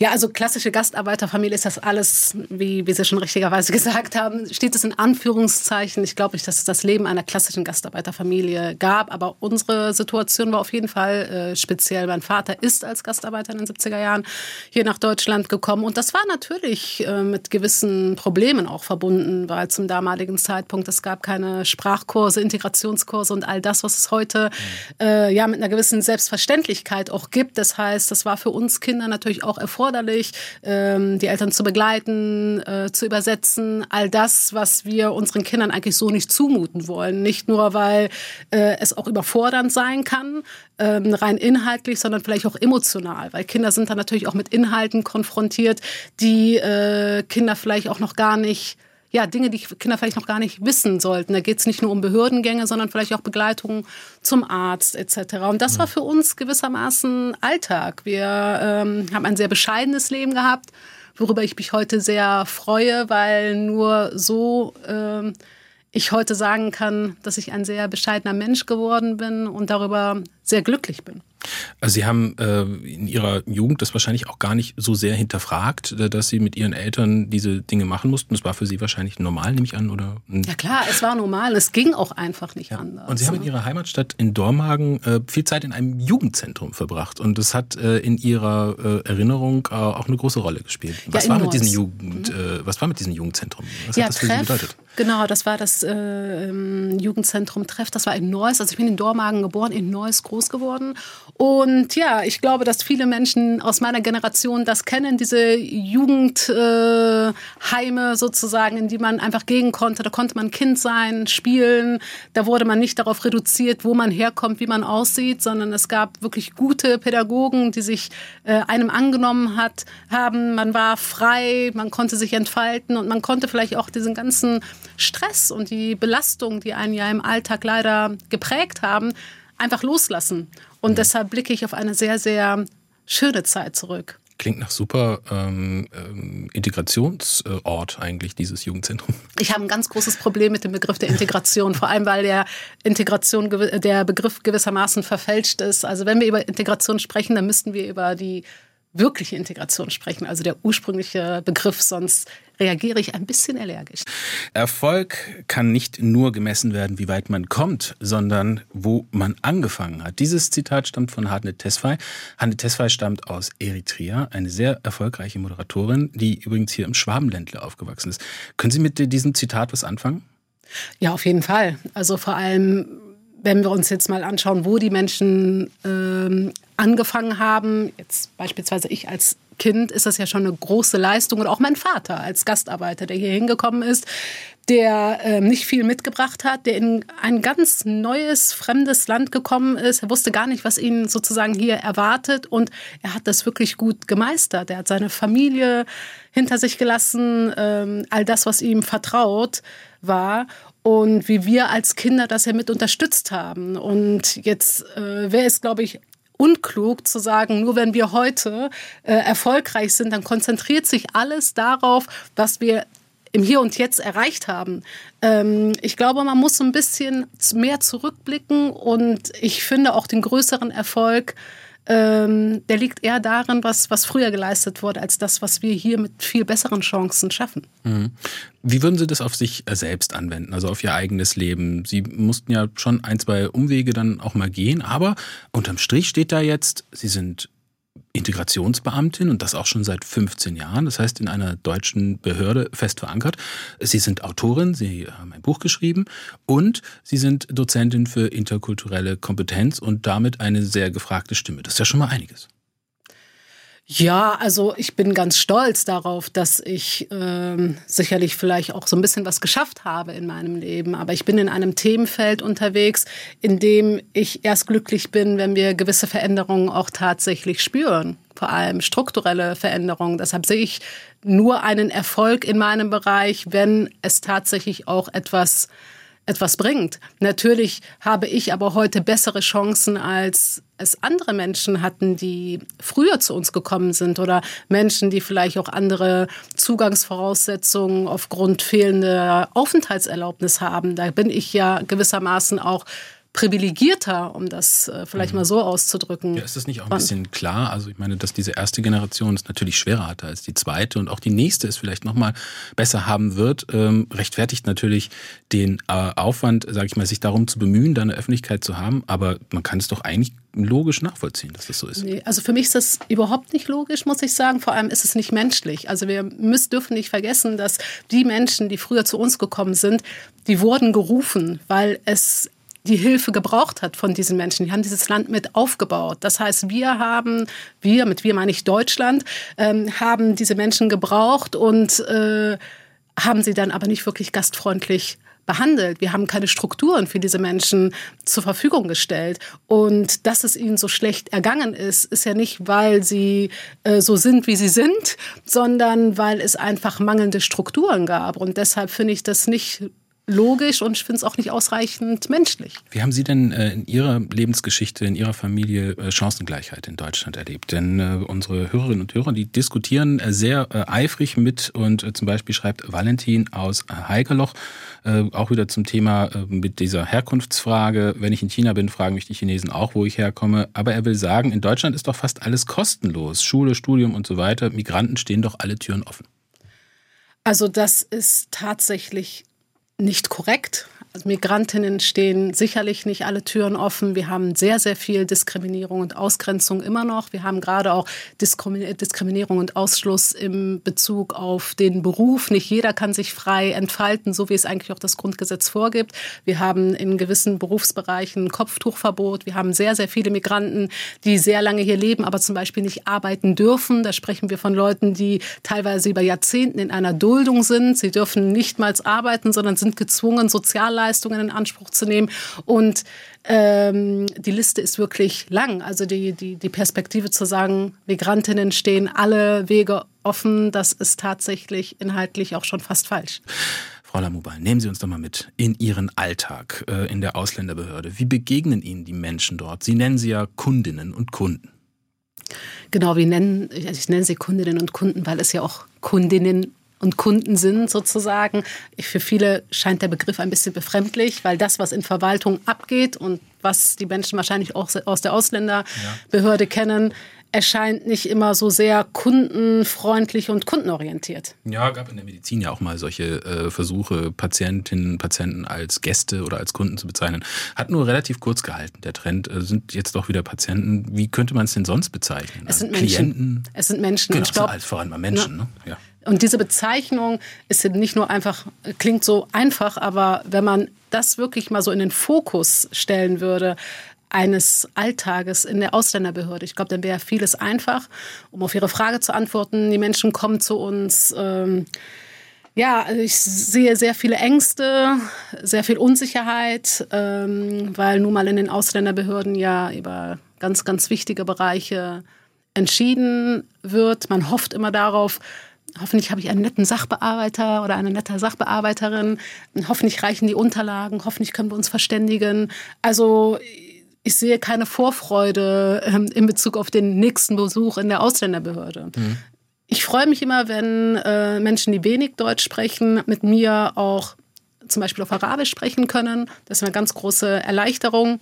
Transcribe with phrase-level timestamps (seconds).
[0.00, 4.74] Ja, also klassische Gastarbeiterfamilie ist das alles, wie, wie Sie schon richtigerweise gesagt haben, steht
[4.74, 6.02] es in Anführungszeichen.
[6.02, 10.58] Ich glaube nicht, dass es das Leben einer klassischen Gastarbeiterfamilie gab, aber unsere Situation war
[10.58, 12.08] auf jeden Fall äh, speziell.
[12.08, 14.24] Mein Vater ist als Gastarbeiter in den 70er Jahren
[14.70, 19.68] hier nach Deutschland gekommen und das war natürlich äh, mit gewissen Problemen auch verbunden, weil
[19.68, 24.50] zum damaligen Zeitpunkt es gab keine Sprachkurse, Integrationskurse und all das, was es heute
[25.00, 27.58] äh, ja mit einer gewissen Selbstverständlichkeit auch gibt.
[27.58, 30.32] Das heißt, das war für uns Kinder natürlich auch erforderlich erforderlich,
[30.62, 35.96] ähm, die Eltern zu begleiten, äh, zu übersetzen, all das, was wir unseren Kindern eigentlich
[35.96, 37.22] so nicht zumuten wollen.
[37.22, 38.08] Nicht nur, weil
[38.50, 40.42] äh, es auch überfordernd sein kann,
[40.78, 45.04] ähm, rein inhaltlich, sondern vielleicht auch emotional, weil Kinder sind dann natürlich auch mit Inhalten
[45.04, 45.80] konfrontiert,
[46.20, 48.76] die äh, Kinder vielleicht auch noch gar nicht
[49.14, 51.34] ja, Dinge, die Kinder vielleicht noch gar nicht wissen sollten.
[51.34, 53.86] Da geht es nicht nur um Behördengänge, sondern vielleicht auch Begleitung
[54.22, 55.36] zum Arzt etc.
[55.48, 58.00] Und das war für uns gewissermaßen Alltag.
[58.04, 60.70] Wir ähm, haben ein sehr bescheidenes Leben gehabt,
[61.16, 65.34] worüber ich mich heute sehr freue, weil nur so ähm,
[65.92, 70.62] ich heute sagen kann, dass ich ein sehr bescheidener Mensch geworden bin und darüber sehr
[70.62, 71.20] glücklich bin.
[71.80, 75.92] Also Sie haben äh, in Ihrer Jugend das wahrscheinlich auch gar nicht so sehr hinterfragt,
[75.92, 78.34] äh, dass Sie mit Ihren Eltern diese Dinge machen mussten.
[78.34, 80.16] Das war für Sie wahrscheinlich normal, nehme ich an, oder?
[80.28, 81.54] Ja klar, es war normal.
[81.56, 82.78] Es ging auch einfach nicht ja.
[82.78, 83.08] anders.
[83.08, 87.20] Und Sie haben in Ihrer Heimatstadt in Dormagen äh, viel Zeit in einem Jugendzentrum verbracht
[87.20, 90.96] und das hat äh, in Ihrer äh, Erinnerung äh, auch eine große Rolle gespielt.
[91.06, 92.28] Was ja, war mit diesem Jugend?
[92.28, 92.34] Mhm.
[92.34, 93.64] Äh, was war mit diesem Jugendzentrum?
[93.86, 94.76] Was ja, hat das für Treff, Sie bedeutet?
[94.96, 97.90] Genau, das war das äh, Jugendzentrum Treff.
[97.90, 98.60] Das war in Neuss.
[98.60, 100.94] Also ich bin in Dormagen geboren, in Neuss groß geworden
[101.36, 107.32] und ja, ich glaube, dass viele Menschen aus meiner Generation das kennen, diese Jugendheime
[108.12, 110.04] äh, sozusagen, in die man einfach gehen konnte.
[110.04, 111.98] Da konnte man Kind sein, spielen.
[112.34, 116.22] Da wurde man nicht darauf reduziert, wo man herkommt, wie man aussieht, sondern es gab
[116.22, 118.10] wirklich gute Pädagogen, die sich
[118.44, 120.54] äh, einem angenommen hat, haben.
[120.54, 124.60] Man war frei, man konnte sich entfalten und man konnte vielleicht auch diesen ganzen
[124.96, 129.12] Stress und die Belastung, die einen ja im Alltag leider geprägt haben,
[129.58, 130.48] einfach loslassen.
[130.80, 130.96] Und mhm.
[130.96, 132.64] deshalb blicke ich auf eine sehr, sehr
[133.06, 134.18] schöne Zeit zurück.
[134.36, 139.14] Klingt nach super ähm, ähm, Integrationsort eigentlich, dieses Jugendzentrum.
[139.38, 142.44] Ich habe ein ganz großes Problem mit dem Begriff der Integration, vor allem weil der
[142.82, 145.84] Integration, der Begriff gewissermaßen verfälscht ist.
[145.84, 148.42] Also wenn wir über Integration sprechen, dann müssten wir über die
[148.92, 154.02] wirkliche Integration sprechen, also der ursprüngliche Begriff, sonst reagiere ich ein bisschen allergisch.
[154.52, 160.18] Erfolg kann nicht nur gemessen werden, wie weit man kommt, sondern wo man angefangen hat.
[160.18, 161.96] Dieses Zitat stammt von Hadne Tesfay.
[162.38, 168.10] Hadne Tesfay stammt aus Eritrea, eine sehr erfolgreiche Moderatorin, die übrigens hier im Schwabenländle aufgewachsen
[168.10, 168.20] ist.
[168.56, 170.22] Können Sie mit diesem Zitat was anfangen?
[170.98, 171.78] Ja, auf jeden Fall.
[171.94, 172.86] Also vor allem
[173.44, 179.08] wenn wir uns jetzt mal anschauen, wo die Menschen ähm, angefangen haben, jetzt beispielsweise ich
[179.08, 183.06] als Kind, ist das ja schon eine große Leistung und auch mein Vater als Gastarbeiter,
[183.06, 184.06] der hier hingekommen ist,
[184.68, 190.02] der äh, nicht viel mitgebracht hat, der in ein ganz neues, fremdes Land gekommen ist.
[190.02, 192.70] Er wusste gar nicht, was ihn sozusagen hier erwartet und
[193.02, 194.70] er hat das wirklich gut gemeistert.
[194.70, 195.84] Er hat seine Familie
[196.30, 199.62] hinter sich gelassen, ähm, all das, was ihm vertraut
[200.00, 200.46] war
[200.82, 203.76] und wie wir als Kinder das ja mit unterstützt haben.
[203.76, 206.00] Und jetzt äh, wäre es, glaube ich,
[206.36, 208.70] unklug zu sagen, nur wenn wir heute
[209.02, 212.86] äh, erfolgreich sind, dann konzentriert sich alles darauf, was wir
[213.32, 214.82] im Hier und Jetzt erreicht haben.
[215.20, 220.70] Ähm, ich glaube, man muss ein bisschen mehr zurückblicken und ich finde auch den größeren
[220.70, 221.34] Erfolg
[221.86, 225.98] ähm, der liegt eher darin, was, was früher geleistet wurde, als das, was wir hier
[225.98, 227.66] mit viel besseren Chancen schaffen.
[227.82, 228.12] Mhm.
[228.62, 231.84] Wie würden Sie das auf sich äh, selbst anwenden, also auf Ihr eigenes Leben?
[231.84, 235.14] Sie mussten ja schon ein, zwei Umwege dann auch mal gehen, aber
[235.52, 237.50] unterm Strich steht da jetzt, Sie sind
[238.14, 243.00] Integrationsbeamtin und das auch schon seit 15 Jahren, das heißt in einer deutschen Behörde fest
[243.00, 243.36] verankert.
[243.80, 246.06] Sie sind Autorin, Sie haben ein Buch geschrieben
[246.46, 251.62] und Sie sind Dozentin für interkulturelle Kompetenz und damit eine sehr gefragte Stimme.
[251.62, 252.48] Das ist ja schon mal einiges.
[253.86, 259.02] Ja, also ich bin ganz stolz darauf, dass ich ähm, sicherlich vielleicht auch so ein
[259.02, 260.94] bisschen was geschafft habe in meinem Leben.
[260.94, 263.04] Aber ich bin in einem Themenfeld unterwegs,
[263.42, 268.16] in dem ich erst glücklich bin, wenn wir gewisse Veränderungen auch tatsächlich spüren.
[268.34, 270.16] Vor allem strukturelle Veränderungen.
[270.16, 270.80] Deshalb sehe ich
[271.22, 275.68] nur einen Erfolg in meinem Bereich, wenn es tatsächlich auch etwas
[276.26, 277.00] etwas bringt.
[277.20, 283.34] Natürlich habe ich aber heute bessere Chancen, als es andere Menschen hatten, die früher zu
[283.34, 286.26] uns gekommen sind oder Menschen, die vielleicht auch andere
[286.56, 290.96] Zugangsvoraussetzungen aufgrund fehlender Aufenthaltserlaubnis haben.
[290.96, 292.84] Da bin ich ja gewissermaßen auch
[293.34, 295.40] privilegierter, um das äh, vielleicht mhm.
[295.40, 296.36] mal so auszudrücken.
[296.36, 297.70] Ja, ist das nicht auch ein bisschen klar?
[297.70, 301.08] Also ich meine, dass diese erste Generation es natürlich schwerer hatte als die zweite und
[301.08, 302.32] auch die nächste es vielleicht noch mal
[302.76, 305.10] besser haben wird, ähm, rechtfertigt natürlich
[305.52, 309.02] den äh, Aufwand, sage ich mal, sich darum zu bemühen, da eine Öffentlichkeit zu haben.
[309.08, 312.04] Aber man kann es doch eigentlich logisch nachvollziehen, dass das so ist.
[312.04, 314.60] Nee, also für mich ist das überhaupt nicht logisch, muss ich sagen.
[314.60, 315.90] Vor allem ist es nicht menschlich.
[315.90, 317.78] Also wir müssen, dürfen nicht vergessen, dass
[318.12, 320.04] die Menschen, die früher zu uns gekommen sind,
[320.46, 322.48] die wurden gerufen, weil es
[322.86, 324.66] die Hilfe gebraucht hat von diesen Menschen.
[324.66, 326.18] Die haben dieses Land mit aufgebaut.
[326.20, 327.46] Das heißt, wir haben,
[327.80, 329.24] wir, mit wir meine ich Deutschland,
[329.56, 332.58] ähm, haben diese Menschen gebraucht und äh,
[333.18, 336.00] haben sie dann aber nicht wirklich gastfreundlich behandelt.
[336.00, 339.38] Wir haben keine Strukturen für diese Menschen zur Verfügung gestellt.
[339.66, 343.50] Und dass es ihnen so schlecht ergangen ist, ist ja nicht, weil sie
[343.84, 348.36] äh, so sind, wie sie sind, sondern weil es einfach mangelnde Strukturen gab.
[348.36, 349.84] Und deshalb finde ich das nicht
[350.26, 352.74] logisch und ich finde es auch nicht ausreichend menschlich.
[352.90, 357.36] Wie haben Sie denn äh, in Ihrer Lebensgeschichte, in Ihrer Familie äh, Chancengleichheit in Deutschland
[357.36, 357.72] erlebt?
[357.72, 362.90] Denn äh, unsere Hörerinnen und Hörer, die diskutieren sehr eifrig mit und zum Beispiel schreibt
[362.90, 364.54] Valentin aus Heigerloch
[365.32, 368.14] auch wieder zum Thema mit dieser Herkunftsfrage.
[368.18, 370.68] Wenn ich in China bin, fragen mich die Chinesen auch, wo ich herkomme.
[370.72, 373.42] Aber er will sagen, in Deutschland ist doch fast alles kostenlos.
[373.42, 374.70] Schule, Studium und so weiter.
[374.70, 376.26] Migranten stehen doch alle Türen offen.
[377.44, 379.44] Also das ist tatsächlich
[380.00, 380.88] nicht korrekt.
[381.16, 384.16] Also Migrantinnen stehen sicherlich nicht alle Türen offen.
[384.16, 387.32] Wir haben sehr, sehr viel Diskriminierung und Ausgrenzung immer noch.
[387.32, 388.08] Wir haben gerade auch
[388.40, 392.50] Diskriminierung und Ausschluss im Bezug auf den Beruf.
[392.50, 396.10] Nicht jeder kann sich frei entfalten, so wie es eigentlich auch das Grundgesetz vorgibt.
[396.44, 399.46] Wir haben in gewissen Berufsbereichen Kopftuchverbot.
[399.46, 400.88] Wir haben sehr, sehr viele Migranten,
[401.22, 404.02] die sehr lange hier leben, aber zum Beispiel nicht arbeiten dürfen.
[404.02, 407.96] Da sprechen wir von Leuten, die teilweise über Jahrzehnten in einer Duldung sind.
[407.98, 412.30] Sie dürfen nicht mal arbeiten, sondern sind gezwungen, Sozialleistungen Leistungen in Anspruch zu nehmen.
[412.64, 413.04] Und
[413.44, 415.82] ähm, die Liste ist wirklich lang.
[415.82, 422.00] Also die, die, die Perspektive zu sagen, Migrantinnen stehen alle Wege offen, das ist tatsächlich
[422.00, 423.42] inhaltlich auch schon fast falsch.
[424.02, 428.18] Frau Lamubal, nehmen Sie uns doch mal mit in Ihren Alltag äh, in der Ausländerbehörde.
[428.18, 429.82] Wie begegnen Ihnen die Menschen dort?
[429.82, 431.70] Sie nennen sie ja Kundinnen und Kunden.
[432.92, 437.16] Genau, wir nennen, ich nenne sie Kundinnen und Kunden, weil es ja auch Kundinnen und
[437.18, 438.64] Kunden sind sozusagen.
[438.98, 443.40] Für viele scheint der Begriff ein bisschen befremdlich, weil das, was in Verwaltung abgeht und
[443.60, 446.70] was die Menschen wahrscheinlich auch aus der Ausländerbehörde ja.
[446.70, 447.14] kennen,
[447.54, 451.54] erscheint nicht immer so sehr kundenfreundlich und kundenorientiert.
[451.64, 456.42] Ja, gab in der Medizin ja auch mal solche äh, Versuche, Patientinnen, Patienten als Gäste
[456.42, 457.44] oder als Kunden zu bezeichnen.
[457.76, 459.00] Hat nur relativ kurz gehalten.
[459.02, 461.06] Der Trend äh, sind jetzt doch wieder Patienten.
[461.16, 462.66] Wie könnte man es denn sonst bezeichnen?
[462.66, 463.08] Es sind Menschen.
[463.08, 463.62] Klienten?
[463.72, 464.32] Es sind Menschen.
[464.32, 465.56] Genau, ich glaub, vor allem mal Menschen.
[465.58, 465.68] Ne?
[465.86, 465.96] Ja.
[466.24, 468.66] Und diese Bezeichnung ist nicht nur einfach,
[468.98, 473.76] klingt so einfach, aber wenn man das wirklich mal so in den Fokus stellen würde,
[474.34, 476.64] eines Alltages in der Ausländerbehörde.
[476.64, 478.08] Ich glaube, dann wäre vieles einfach.
[478.50, 481.32] Um auf Ihre Frage zu antworten, die Menschen kommen zu uns.
[481.38, 481.86] Ähm,
[482.74, 485.18] ja, also ich sehe sehr viele Ängste,
[485.62, 491.44] sehr viel Unsicherheit, ähm, weil nun mal in den Ausländerbehörden ja über ganz, ganz wichtige
[491.44, 492.24] Bereiche
[492.74, 494.28] entschieden wird.
[494.30, 495.38] Man hofft immer darauf,
[496.00, 499.38] Hoffentlich habe ich einen netten Sachbearbeiter oder eine nette Sachbearbeiterin.
[499.88, 501.24] Hoffentlich reichen die Unterlagen.
[501.24, 502.72] Hoffentlich können wir uns verständigen.
[503.00, 503.58] Also
[504.24, 509.12] ich sehe keine Vorfreude ähm, in Bezug auf den nächsten Besuch in der Ausländerbehörde.
[509.14, 509.36] Mhm.
[509.86, 514.34] Ich freue mich immer, wenn äh, Menschen, die wenig Deutsch sprechen, mit mir auch
[514.88, 516.50] zum Beispiel auf Arabisch sprechen können.
[516.64, 518.40] Das ist eine ganz große Erleichterung.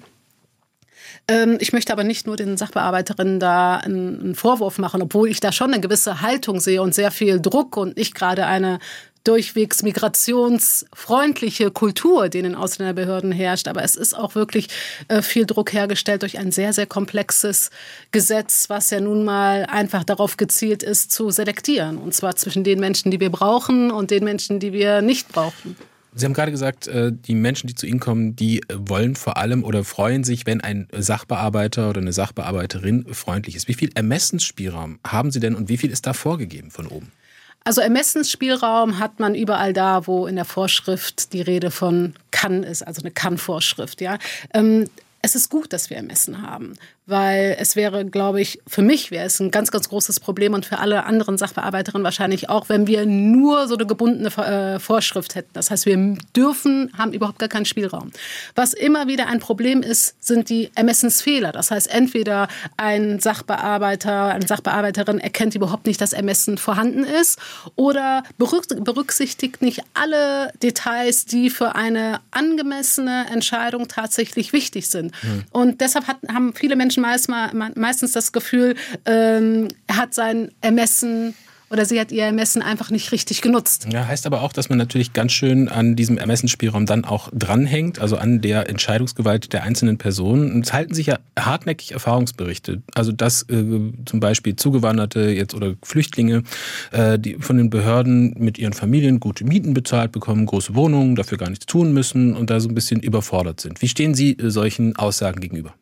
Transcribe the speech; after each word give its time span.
Ähm, 1.29 1.57
ich 1.61 1.73
möchte 1.73 1.93
aber 1.93 2.05
nicht 2.05 2.27
nur 2.27 2.37
den 2.37 2.57
Sachbearbeiterinnen 2.57 3.41
da 3.41 3.77
einen 3.77 4.35
Vorwurf 4.35 4.79
machen, 4.79 5.03
obwohl 5.03 5.29
ich 5.29 5.41
da 5.41 5.53
schon 5.53 5.73
eine 5.73 5.81
gewisse 5.81 6.21
Haltung 6.21 6.61
sehe 6.61 6.83
und 6.83 6.95
sehr 6.95 7.11
viel 7.11 7.41
Druck 7.41 7.77
und 7.77 7.97
nicht 7.97 8.15
gerade 8.15 8.47
eine 8.47 8.79
durchwegs 9.25 9.83
migrationsfreundliche 9.83 11.71
Kultur, 11.71 12.29
die 12.29 12.39
in 12.39 12.45
den 12.45 12.55
Ausländerbehörden 12.55 13.31
herrscht. 13.31 13.69
Aber 13.69 13.83
es 13.85 13.95
ist 13.95 14.15
auch 14.15 14.35
wirklich 14.35 14.69
äh, 15.09 15.23
viel 15.23 15.47
Druck 15.47 15.73
hergestellt 15.73 16.23
durch 16.23 16.39
ein 16.39 16.51
sehr, 16.51 16.73
sehr 16.73 16.87
komplexes 16.87 17.71
Gesetz, 18.11 18.69
was 18.69 18.91
ja 18.91 19.01
nun 19.01 19.25
mal 19.25 19.67
einfach 19.67 20.05
darauf 20.05 20.37
gezielt 20.37 20.83
ist, 20.83 21.13
zu 21.13 21.31
selektieren. 21.31 21.99
Und 21.99 22.15
zwar 22.15 22.37
zwischen 22.37 22.65
den 22.65 22.81
Menschen, 22.81 23.11
die 23.11 23.21
wir 23.21 23.31
brauchen 23.31 23.91
und 23.91 24.11
den 24.11 24.25
Menschen, 24.25 24.59
die 24.59 24.73
wir 24.73 25.03
nicht 25.03 25.29
brauchen. 25.29 25.77
Sie 26.15 26.27
haben 26.27 26.35
gerade 26.35 26.51
gesagt, 26.51 26.89
äh, 26.89 27.11
die 27.13 27.35
Menschen, 27.35 27.69
die 27.69 27.75
zu 27.75 27.87
Ihnen 27.87 28.01
kommen, 28.01 28.37
die 28.37 28.61
wollen 28.73 29.17
vor 29.17 29.39
allem 29.39 29.65
oder 29.65 29.83
freuen 29.83 30.25
sich, 30.25 30.45
wenn 30.45 30.61
ein 30.61 30.87
Sachbearbeiter 30.93 31.89
oder 31.89 32.01
eine 32.01 32.13
Sachbearbeiterin 32.13 33.07
freundlich 33.15 33.57
ist. 33.57 33.67
Wie 33.67 33.75
viel 33.75 33.91
Ermessensspielraum 33.95 34.99
haben 35.07 35.31
Sie 35.31 35.41
denn 35.41 35.55
und 35.55 35.69
wie 35.69 35.79
viel 35.79 35.91
ist 35.91 36.07
da 36.07 36.13
vorgegeben 36.13 36.71
von 36.71 36.87
oben? 36.87 37.13
Also 37.65 37.81
Ermessensspielraum 37.81 38.99
hat 38.99 39.21
man 39.21 39.35
überall 39.35 39.73
da, 39.73 40.07
wo 40.07 40.27
in 40.27 40.37
der 40.37 40.45
Vorschrift 40.45 41.33
die 41.33 41.41
Rede 41.41 41.71
von 41.71 42.15
kann 42.31 42.63
ist, 42.63 42.83
also 42.83 43.01
eine 43.01 43.13
Kann-Vorschrift. 43.13 44.01
Ja. 44.01 44.19
Ähm, 44.53 44.89
es 45.23 45.37
ist 45.37 45.49
gut, 45.49 45.73
dass 45.73 45.89
wir 45.89 45.97
Ermessen 45.97 46.43
haben 46.43 46.75
weil 47.13 47.57
es 47.61 47.77
wäre, 47.77 48.07
glaube 48.07 48.41
ich, 48.41 48.59
für 48.67 48.81
mich 48.81 49.11
wäre 49.11 49.27
es 49.27 49.39
ein 49.39 49.51
ganz, 49.51 49.71
ganz 49.71 49.91
großes 49.91 50.19
Problem 50.19 50.55
und 50.55 50.65
für 50.65 50.79
alle 50.79 51.05
anderen 51.05 51.37
Sachbearbeiterinnen 51.37 52.03
wahrscheinlich 52.03 52.49
auch, 52.49 52.71
wenn 52.71 52.87
wir 52.87 53.05
nur 53.05 53.69
so 53.69 53.75
eine 53.75 53.87
gebundene 53.87 54.31
äh, 54.39 54.81
Vorschrift 54.81 55.35
hätten. 55.35 55.51
Das 55.53 55.71
heißt, 55.71 55.85
wir 55.85 56.17
dürfen, 56.35 56.91
haben 56.97 57.13
überhaupt 57.13 57.39
gar 57.39 57.51
keinen 57.51 57.67
Spielraum. 57.67 58.11
Was 58.55 58.73
immer 58.73 59.09
wieder 59.09 59.27
ein 59.27 59.41
Problem 59.41 59.83
ist, 59.83 60.15
sind 60.25 60.49
die 60.49 60.71
Ermessensfehler. 60.75 61.53
Das 61.53 61.71
heißt, 61.71 61.95
entweder 61.95 62.49
ein 62.79 63.21
Sachbearbeiter, 63.21 64.29
eine 64.29 64.47
Sachbearbeiterin 64.47 65.19
erkennt 65.19 65.55
überhaupt 65.55 65.87
nicht, 65.87 66.01
dass 66.01 66.15
Ermessen 66.15 66.57
vorhanden 66.57 67.05
ist 67.05 67.39
oder 67.77 68.23
berücksichtigt 68.39 69.61
nicht 69.61 69.83
alle 69.93 70.51
Details, 70.63 71.27
die 71.27 71.51
für 71.51 71.75
eine 71.75 72.21
angemessene 72.31 73.27
Entscheidung 73.31 73.89
tatsächlich 73.89 74.55
wichtig 74.55 74.89
sind. 74.89 75.13
Mhm. 75.23 75.45
Und 75.51 75.81
deshalb 75.83 76.07
hat, 76.07 76.17
haben 76.33 76.55
viele 76.55 76.75
Menschen 76.75 77.02
Meist, 77.03 77.29
meistens 77.75 78.13
das 78.13 78.33
Gefühl, 78.33 78.75
ähm, 79.05 79.69
er 79.87 79.97
hat 79.99 80.15
sein 80.15 80.51
Ermessen 80.61 81.35
oder 81.73 81.87
sie 81.87 81.99
hat 81.99 82.13
ihr 82.13 82.25
Ermessen 82.25 82.61
einfach 82.61 82.91
nicht 82.91 83.13
richtig 83.13 83.41
genutzt. 83.41 83.87
Ja, 83.91 84.07
heißt 84.07 84.27
aber 84.27 84.43
auch, 84.43 84.53
dass 84.53 84.69
man 84.69 84.77
natürlich 84.77 85.15
ganz 85.15 85.33
schön 85.33 85.71
an 85.71 85.97
diesem 85.97 86.19
Ermessensspielraum 86.19 86.85
dann 86.85 87.07
auch 87.07 87.31
dranhängt, 87.33 87.99
also 87.99 88.19
an 88.19 88.43
der 88.43 88.69
Entscheidungsgewalt 88.69 89.55
der 89.55 89.63
einzelnen 89.63 89.97
Personen. 89.97 90.53
Und 90.53 90.67
es 90.67 90.75
halten 90.75 90.93
sich 90.93 91.07
ja 91.07 91.19
hartnäckig 91.39 91.93
Erfahrungsberichte. 91.93 92.83
Also 92.95 93.11
dass 93.11 93.45
äh, 93.45 93.65
zum 94.05 94.21
Beispiel 94.21 94.55
Zugewanderte 94.55 95.31
jetzt 95.31 95.55
oder 95.55 95.75
Flüchtlinge, 95.83 96.43
äh, 96.91 97.19
die 97.19 97.37
von 97.37 97.57
den 97.57 97.71
Behörden 97.71 98.35
mit 98.37 98.59
ihren 98.59 98.75
Familien 98.75 99.19
gute 99.19 99.45
Mieten 99.45 99.73
bezahlt 99.73 100.13
bekommen, 100.13 100.45
große 100.45 100.75
Wohnungen, 100.75 101.17
dafür 101.17 101.39
gar 101.39 101.49
nichts 101.49 101.65
tun 101.65 101.95
müssen 101.95 102.37
und 102.37 102.51
da 102.51 102.61
so 102.61 102.69
ein 102.69 102.75
bisschen 102.75 103.01
überfordert 103.01 103.63
sind. 103.63 103.81
Wie 103.81 103.89
stehen 103.89 104.13
Sie 104.15 104.33
äh, 104.33 104.51
solchen 104.51 104.97
Aussagen 104.97 105.41
gegenüber? 105.41 105.73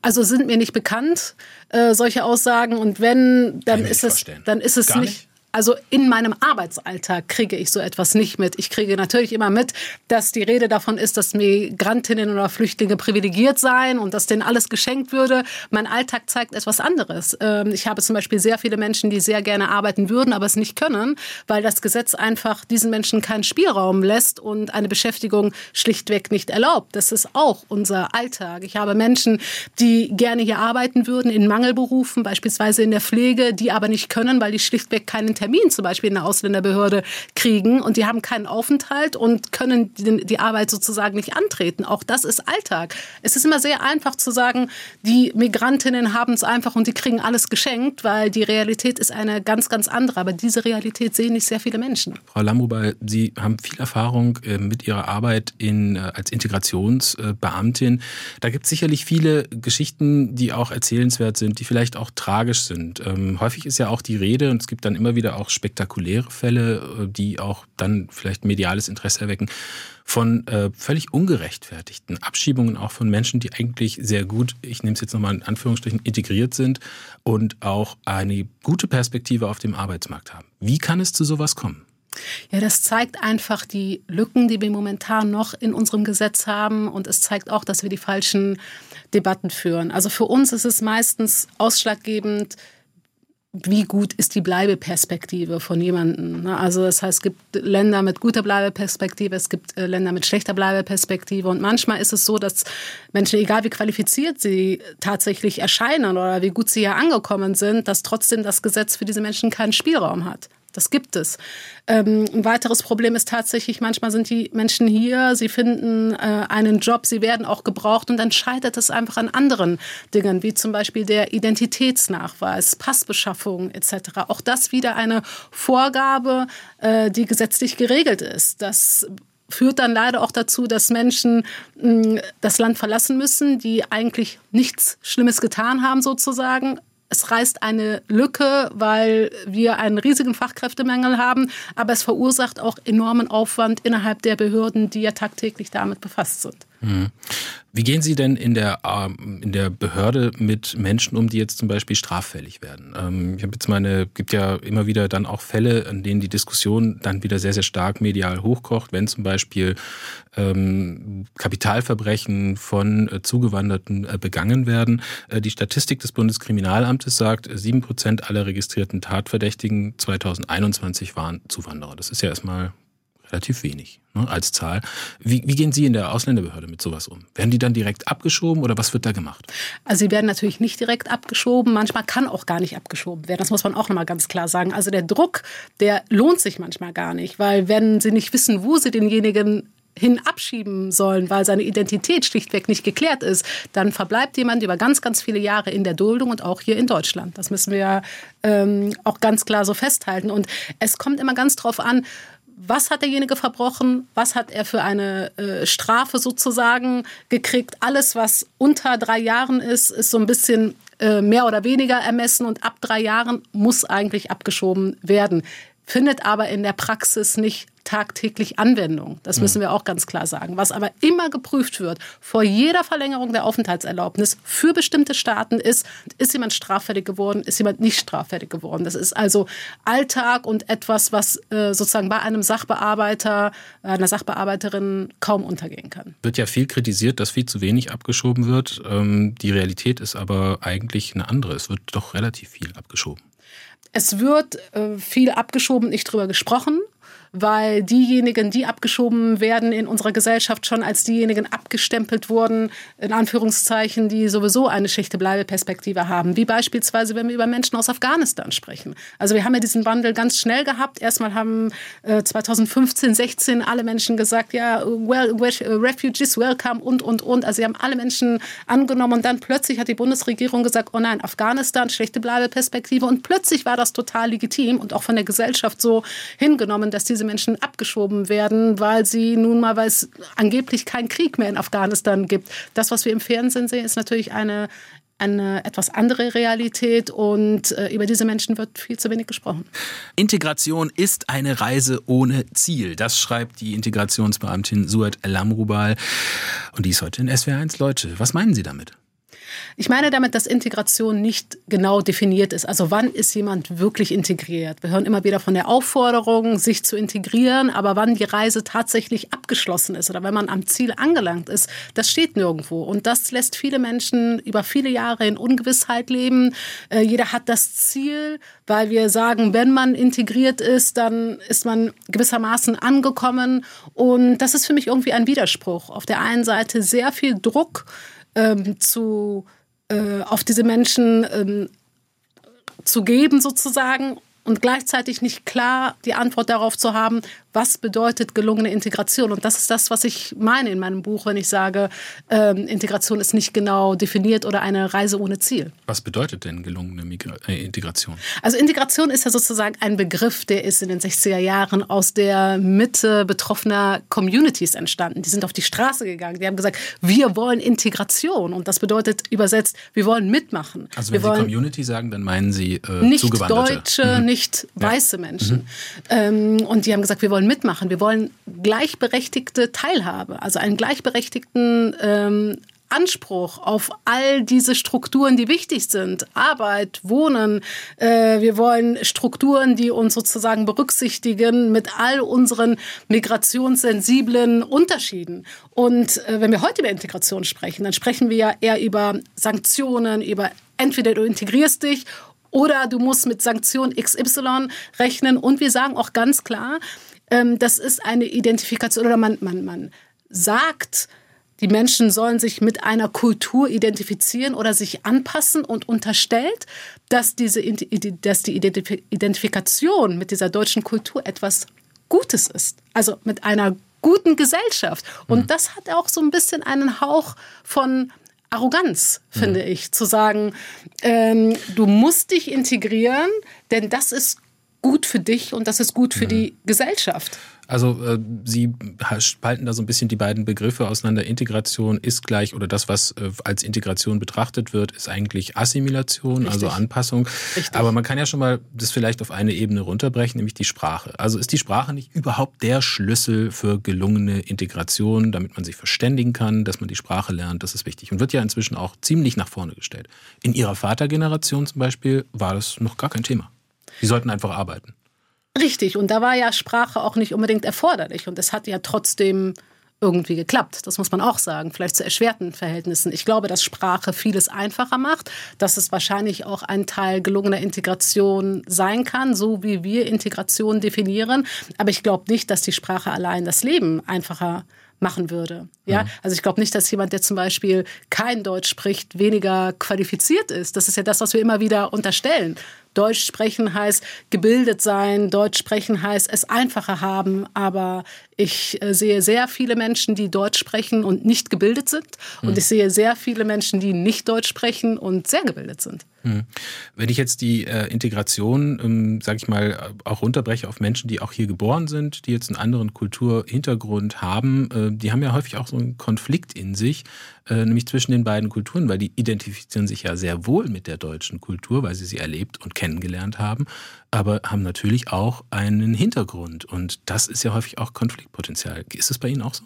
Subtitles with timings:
[0.00, 1.34] Also sind mir nicht bekannt
[1.70, 5.00] äh, solche Aussagen und wenn, dann ist es, dann ist es nicht.
[5.00, 8.58] nicht also in meinem Arbeitsalltag kriege ich so etwas nicht mit.
[8.58, 9.74] Ich kriege natürlich immer mit,
[10.08, 14.70] dass die Rede davon ist, dass Migrantinnen oder Flüchtlinge privilegiert seien und dass denen alles
[14.70, 15.44] geschenkt würde.
[15.68, 17.36] Mein Alltag zeigt etwas anderes.
[17.40, 20.56] Ähm, ich habe zum Beispiel sehr viele Menschen, die sehr gerne arbeiten würden, aber es
[20.56, 26.30] nicht können, weil das Gesetz einfach diesen Menschen keinen Spielraum lässt und eine Beschäftigung schlichtweg
[26.30, 26.96] nicht erlaubt.
[26.96, 28.64] Das ist auch unser Alltag.
[28.64, 29.38] Ich habe Menschen,
[29.78, 34.40] die gerne hier arbeiten würden in Mangelberufen, beispielsweise in der Pflege, die aber nicht können,
[34.40, 37.02] weil die schlichtweg keinen Termin zum Beispiel in der Ausländerbehörde
[37.34, 41.84] kriegen und die haben keinen Aufenthalt und können die, die Arbeit sozusagen nicht antreten.
[41.84, 42.94] Auch das ist Alltag.
[43.22, 44.70] Es ist immer sehr einfach zu sagen,
[45.04, 49.42] die Migrantinnen haben es einfach und die kriegen alles geschenkt, weil die Realität ist eine
[49.42, 50.20] ganz, ganz andere.
[50.20, 52.20] Aber diese Realität sehen nicht sehr viele Menschen.
[52.26, 58.00] Frau Lamrubai, Sie haben viel Erfahrung äh, mit Ihrer Arbeit in, äh, als Integrationsbeamtin.
[58.38, 63.04] Da gibt es sicherlich viele Geschichten, die auch erzählenswert sind, die vielleicht auch tragisch sind.
[63.04, 66.30] Ähm, häufig ist ja auch die Rede, und es gibt dann immer wieder auch spektakuläre
[66.30, 69.48] Fälle, äh, die auch dann vielleicht mediales Interesse erwecken,
[70.04, 75.00] von äh, völlig ungerechtfertigten Abschiebungen auch von Menschen, die eigentlich sehr gut, ich nehme es
[75.00, 76.80] jetzt nochmal in Anführungsstrichen, integriert sind
[77.22, 80.46] und auch eine gute Perspektive auf dem Arbeitsmarkt haben.
[80.60, 81.86] Wie kann es zu sowas kommen?
[82.50, 86.88] Ja, das zeigt einfach die Lücken, die wir momentan noch in unserem Gesetz haben.
[86.88, 88.60] Und es zeigt auch, dass wir die falschen
[89.14, 89.90] Debatten führen.
[89.90, 92.56] Also für uns ist es meistens ausschlaggebend,
[93.52, 96.42] wie gut ist die Bleibeperspektive von jemandem.
[96.42, 96.56] Ne?
[96.58, 100.54] Also das heißt, es gibt Länder mit guter Bleibeperspektive, es gibt äh, Länder mit schlechter
[100.54, 102.64] Bleibeperspektive und manchmal ist es so, dass
[103.12, 108.02] Menschen, egal wie qualifiziert sie tatsächlich erscheinen oder wie gut sie hier angekommen sind, dass
[108.02, 110.48] trotzdem das Gesetz für diese Menschen keinen Spielraum hat.
[110.72, 111.38] Das gibt es.
[111.86, 116.78] Ähm, ein weiteres Problem ist tatsächlich, manchmal sind die Menschen hier, sie finden äh, einen
[116.78, 119.78] Job, sie werden auch gebraucht und dann scheitert es einfach an anderen
[120.14, 124.28] Dingen, wie zum Beispiel der Identitätsnachweis, Passbeschaffung etc.
[124.28, 126.46] Auch das wieder eine Vorgabe,
[126.78, 128.62] äh, die gesetzlich geregelt ist.
[128.62, 129.06] Das
[129.52, 131.44] führt dann leider auch dazu, dass Menschen
[131.76, 136.80] mh, das Land verlassen müssen, die eigentlich nichts Schlimmes getan haben sozusagen,
[137.12, 143.28] es reißt eine Lücke, weil wir einen riesigen Fachkräftemangel haben, aber es verursacht auch enormen
[143.28, 146.66] Aufwand innerhalb der Behörden, die ja tagtäglich damit befasst sind.
[146.82, 147.10] Mhm.
[147.74, 151.56] Wie gehen Sie denn in der, ähm, in der Behörde mit Menschen um, die jetzt
[151.56, 152.94] zum Beispiel straffällig werden?
[152.94, 156.28] Ähm, ich habe jetzt meine, gibt ja immer wieder dann auch Fälle, in denen die
[156.28, 159.74] Diskussion dann wieder sehr, sehr stark medial hochkocht, wenn zum Beispiel
[160.36, 165.00] ähm, Kapitalverbrechen von äh, Zugewanderten äh, begangen werden.
[165.28, 171.96] Äh, die Statistik des Bundeskriminalamtes sagt, sieben Prozent aller registrierten Tatverdächtigen 2021 waren Zuwanderer.
[171.96, 172.74] Das ist ja erstmal
[173.32, 174.80] relativ wenig ne, als Zahl.
[175.18, 177.24] Wie, wie gehen Sie in der Ausländerbehörde mit sowas um?
[177.34, 179.52] Werden die dann direkt abgeschoben oder was wird da gemacht?
[179.84, 181.72] Also sie werden natürlich nicht direkt abgeschoben.
[181.72, 183.38] Manchmal kann auch gar nicht abgeschoben werden.
[183.38, 184.72] Das muss man auch nochmal ganz klar sagen.
[184.72, 185.42] Also der Druck,
[185.80, 190.20] der lohnt sich manchmal gar nicht, weil wenn sie nicht wissen, wo sie denjenigen hin
[190.24, 195.20] abschieben sollen, weil seine Identität schlichtweg nicht geklärt ist, dann verbleibt jemand über ganz, ganz
[195.20, 197.36] viele Jahre in der Duldung und auch hier in Deutschland.
[197.36, 198.02] Das müssen wir
[198.42, 200.30] ähm, auch ganz klar so festhalten.
[200.30, 200.46] Und
[200.78, 202.06] es kommt immer ganz drauf an,
[202.56, 207.76] was hat derjenige verbrochen, was hat er für eine äh, Strafe sozusagen gekriegt.
[207.80, 212.46] Alles, was unter drei Jahren ist, ist so ein bisschen äh, mehr oder weniger ermessen
[212.46, 215.42] und ab drei Jahren muss eigentlich abgeschoben werden
[215.84, 219.18] findet aber in der Praxis nicht tagtäglich Anwendung.
[219.22, 220.56] Das müssen wir auch ganz klar sagen.
[220.56, 225.86] Was aber immer geprüft wird vor jeder Verlängerung der Aufenthaltserlaubnis für bestimmte Staaten ist,
[226.18, 228.84] ist jemand straffällig geworden, ist jemand nicht straffällig geworden.
[228.84, 229.46] Das ist also
[229.84, 236.14] Alltag und etwas, was äh, sozusagen bei einem Sachbearbeiter, einer Sachbearbeiterin kaum untergehen kann.
[236.22, 238.80] Wird ja viel kritisiert, dass viel zu wenig abgeschoben wird.
[238.88, 241.54] Ähm, die Realität ist aber eigentlich eine andere.
[241.54, 243.22] Es wird doch relativ viel abgeschoben.
[243.92, 246.80] Es wird äh, viel abgeschoben, nicht drüber gesprochen
[247.32, 254.10] weil diejenigen, die abgeschoben werden in unserer Gesellschaft schon als diejenigen abgestempelt wurden, in Anführungszeichen,
[254.10, 256.36] die sowieso eine Schichte-Bleibe-Perspektive haben.
[256.36, 258.94] Wie beispielsweise, wenn wir über Menschen aus Afghanistan sprechen.
[259.18, 261.00] Also wir haben ja diesen Wandel ganz schnell gehabt.
[261.00, 261.70] Erstmal haben
[262.02, 267.46] äh, 2015, 16 alle Menschen gesagt, ja, well, refugees welcome und, und, und.
[267.46, 271.24] Also sie haben alle Menschen angenommen und dann plötzlich hat die Bundesregierung gesagt, oh nein,
[271.24, 276.02] Afghanistan, schlechte Bleibeperspektive und plötzlich war das total legitim und auch von der Gesellschaft so
[276.38, 281.08] hingenommen, dass diese diese Menschen abgeschoben werden, weil sie nun mal, weil es angeblich keinen
[281.08, 282.48] Krieg mehr in Afghanistan gibt.
[282.74, 284.68] Das, was wir im Fernsehen sehen, ist natürlich eine
[285.18, 289.66] eine etwas andere Realität und äh, über diese Menschen wird viel zu wenig gesprochen.
[290.16, 292.96] Integration ist eine Reise ohne Ziel.
[292.96, 295.94] Das schreibt die Integrationsbeamtin Suat Lamrubal
[296.76, 298.18] und die ist heute in SWR1 Leute.
[298.18, 298.96] Was meinen Sie damit?
[299.76, 302.66] Ich meine damit, dass Integration nicht genau definiert ist.
[302.66, 304.82] Also wann ist jemand wirklich integriert?
[304.82, 309.32] Wir hören immer wieder von der Aufforderung, sich zu integrieren, aber wann die Reise tatsächlich
[309.32, 312.82] abgeschlossen ist oder wenn man am Ziel angelangt ist, das steht nirgendwo.
[312.82, 316.54] Und das lässt viele Menschen über viele Jahre in Ungewissheit leben.
[316.88, 321.92] Äh, jeder hat das Ziel, weil wir sagen, wenn man integriert ist, dann ist man
[322.08, 323.64] gewissermaßen angekommen.
[323.94, 325.90] Und das ist für mich irgendwie ein Widerspruch.
[325.90, 327.86] Auf der einen Seite sehr viel Druck,
[328.34, 329.46] ähm, zu,
[329.88, 331.68] äh, auf diese Menschen ähm,
[332.84, 338.70] zu geben sozusagen und gleichzeitig nicht klar die Antwort darauf zu haben, was bedeutet gelungene
[338.70, 339.32] Integration.
[339.32, 341.88] Und das ist das, was ich meine in meinem Buch, wenn ich sage,
[342.30, 345.72] ähm, Integration ist nicht genau definiert oder eine Reise ohne Ziel.
[345.86, 348.16] Was bedeutet denn gelungene Migra äh, Integration?
[348.42, 352.58] Also Integration ist ja sozusagen ein Begriff, der ist in den 60er Jahren aus der
[352.58, 355.22] Mitte betroffener Communities entstanden.
[355.22, 358.52] Die sind auf die Straße gegangen, die haben gesagt, wir wollen Integration.
[358.52, 360.88] Und das bedeutet übersetzt, wir wollen mitmachen.
[360.96, 363.74] Also wenn wir Sie Community sagen, dann meinen Sie äh, nicht Zugewanderte.
[363.74, 364.24] Deutsche, mhm.
[364.24, 365.56] nicht weiße Menschen.
[365.56, 365.66] Mhm.
[366.10, 367.90] Ähm, und die haben gesagt, wir wollen mitmachen.
[367.90, 368.30] Wir wollen
[368.62, 372.58] gleichberechtigte Teilhabe, also einen gleichberechtigten ähm,
[372.92, 376.26] Anspruch auf all diese Strukturen, die wichtig sind.
[376.34, 377.62] Arbeit, Wohnen.
[377.96, 382.76] Äh, wir wollen Strukturen, die uns sozusagen berücksichtigen mit all unseren
[383.08, 385.46] migrationssensiblen Unterschieden.
[385.70, 390.20] Und äh, wenn wir heute über Integration sprechen, dann sprechen wir ja eher über Sanktionen,
[390.20, 392.04] über entweder du integrierst dich
[392.50, 395.38] oder du musst mit Sanktion XY rechnen.
[395.38, 396.78] Und wir sagen auch ganz klar,
[397.32, 399.90] ähm, das ist eine Identifikation oder man, man, man
[400.28, 401.08] sagt,
[401.60, 406.66] die Menschen sollen sich mit einer Kultur identifizieren oder sich anpassen und unterstellt,
[407.08, 411.66] dass, diese, dass die Identifikation mit dieser deutschen Kultur etwas
[412.10, 412.80] Gutes ist.
[412.92, 415.06] Also mit einer guten Gesellschaft.
[415.26, 415.46] Und mhm.
[415.46, 418.12] das hat auch so ein bisschen einen Hauch von
[418.50, 419.72] Arroganz, finde mhm.
[419.72, 420.52] ich, zu sagen,
[421.00, 423.30] ähm, du musst dich integrieren,
[423.70, 424.38] denn das ist
[424.82, 426.28] gut für dich und das ist gut für mhm.
[426.28, 427.38] die Gesellschaft.
[427.68, 428.74] Also äh, Sie
[429.18, 431.24] spalten da so ein bisschen die beiden Begriffe auseinander.
[431.24, 436.48] Integration ist gleich oder das, was äh, als Integration betrachtet wird, ist eigentlich Assimilation, also
[436.48, 436.64] Richtig.
[436.64, 437.28] also Anpassung.
[437.56, 437.74] Richtig.
[437.74, 441.18] Aber man kann ja schon mal das vielleicht auf eine Ebene runterbrechen, nämlich die Sprache.
[441.18, 446.32] Also ist die Sprache nicht überhaupt der Schlüssel für gelungene Integration, damit man sich verständigen
[446.32, 449.36] kann, dass man die Sprache lernt, das ist wichtig und wird ja inzwischen auch ziemlich
[449.36, 450.08] nach vorne gestellt.
[450.42, 453.51] In Ihrer Vatergeneration zum Beispiel war das noch gar kein Thema.
[454.00, 454.94] Sie sollten einfach arbeiten.
[455.60, 458.26] Richtig, und da war ja Sprache auch nicht unbedingt erforderlich.
[458.26, 459.54] Und es hat ja trotzdem
[460.02, 460.80] irgendwie geklappt.
[460.84, 463.12] Das muss man auch sagen, vielleicht zu erschwerten Verhältnissen.
[463.12, 468.62] Ich glaube, dass Sprache vieles einfacher macht, dass es wahrscheinlich auch ein Teil gelungener Integration
[468.66, 471.46] sein kann, so wie wir Integration definieren.
[471.78, 474.64] Aber ich glaube nicht, dass die Sprache allein das Leben einfacher
[474.98, 475.68] machen würde.
[475.86, 476.08] Ja, mhm.
[476.22, 480.76] also ich glaube nicht, dass jemand, der zum Beispiel kein Deutsch spricht, weniger qualifiziert ist.
[480.76, 482.56] Das ist ja das, was wir immer wieder unterstellen.
[482.94, 488.04] Deutsch sprechen heißt gebildet sein, Deutsch sprechen heißt es einfacher haben, aber
[488.36, 492.18] ich äh, sehe sehr viele Menschen, die Deutsch sprechen und nicht gebildet sind.
[492.42, 492.58] Und mhm.
[492.58, 496.04] ich sehe sehr viele Menschen, die nicht Deutsch sprechen und sehr gebildet sind.
[496.22, 496.44] Hm.
[496.94, 501.20] Wenn ich jetzt die äh, Integration, ähm, sage ich mal, auch runterbreche auf Menschen, die
[501.20, 505.56] auch hier geboren sind, die jetzt einen anderen Kulturhintergrund haben, äh, die haben ja häufig
[505.56, 507.04] auch so einen Konflikt in sich,
[507.48, 511.40] nämlich zwischen den beiden Kulturen, weil die identifizieren sich ja sehr wohl mit der deutschen
[511.40, 513.66] Kultur, weil sie sie erlebt und kennengelernt haben,
[514.10, 518.84] aber haben natürlich auch einen Hintergrund und das ist ja häufig auch Konfliktpotenzial.
[518.94, 519.64] Ist es bei Ihnen auch so?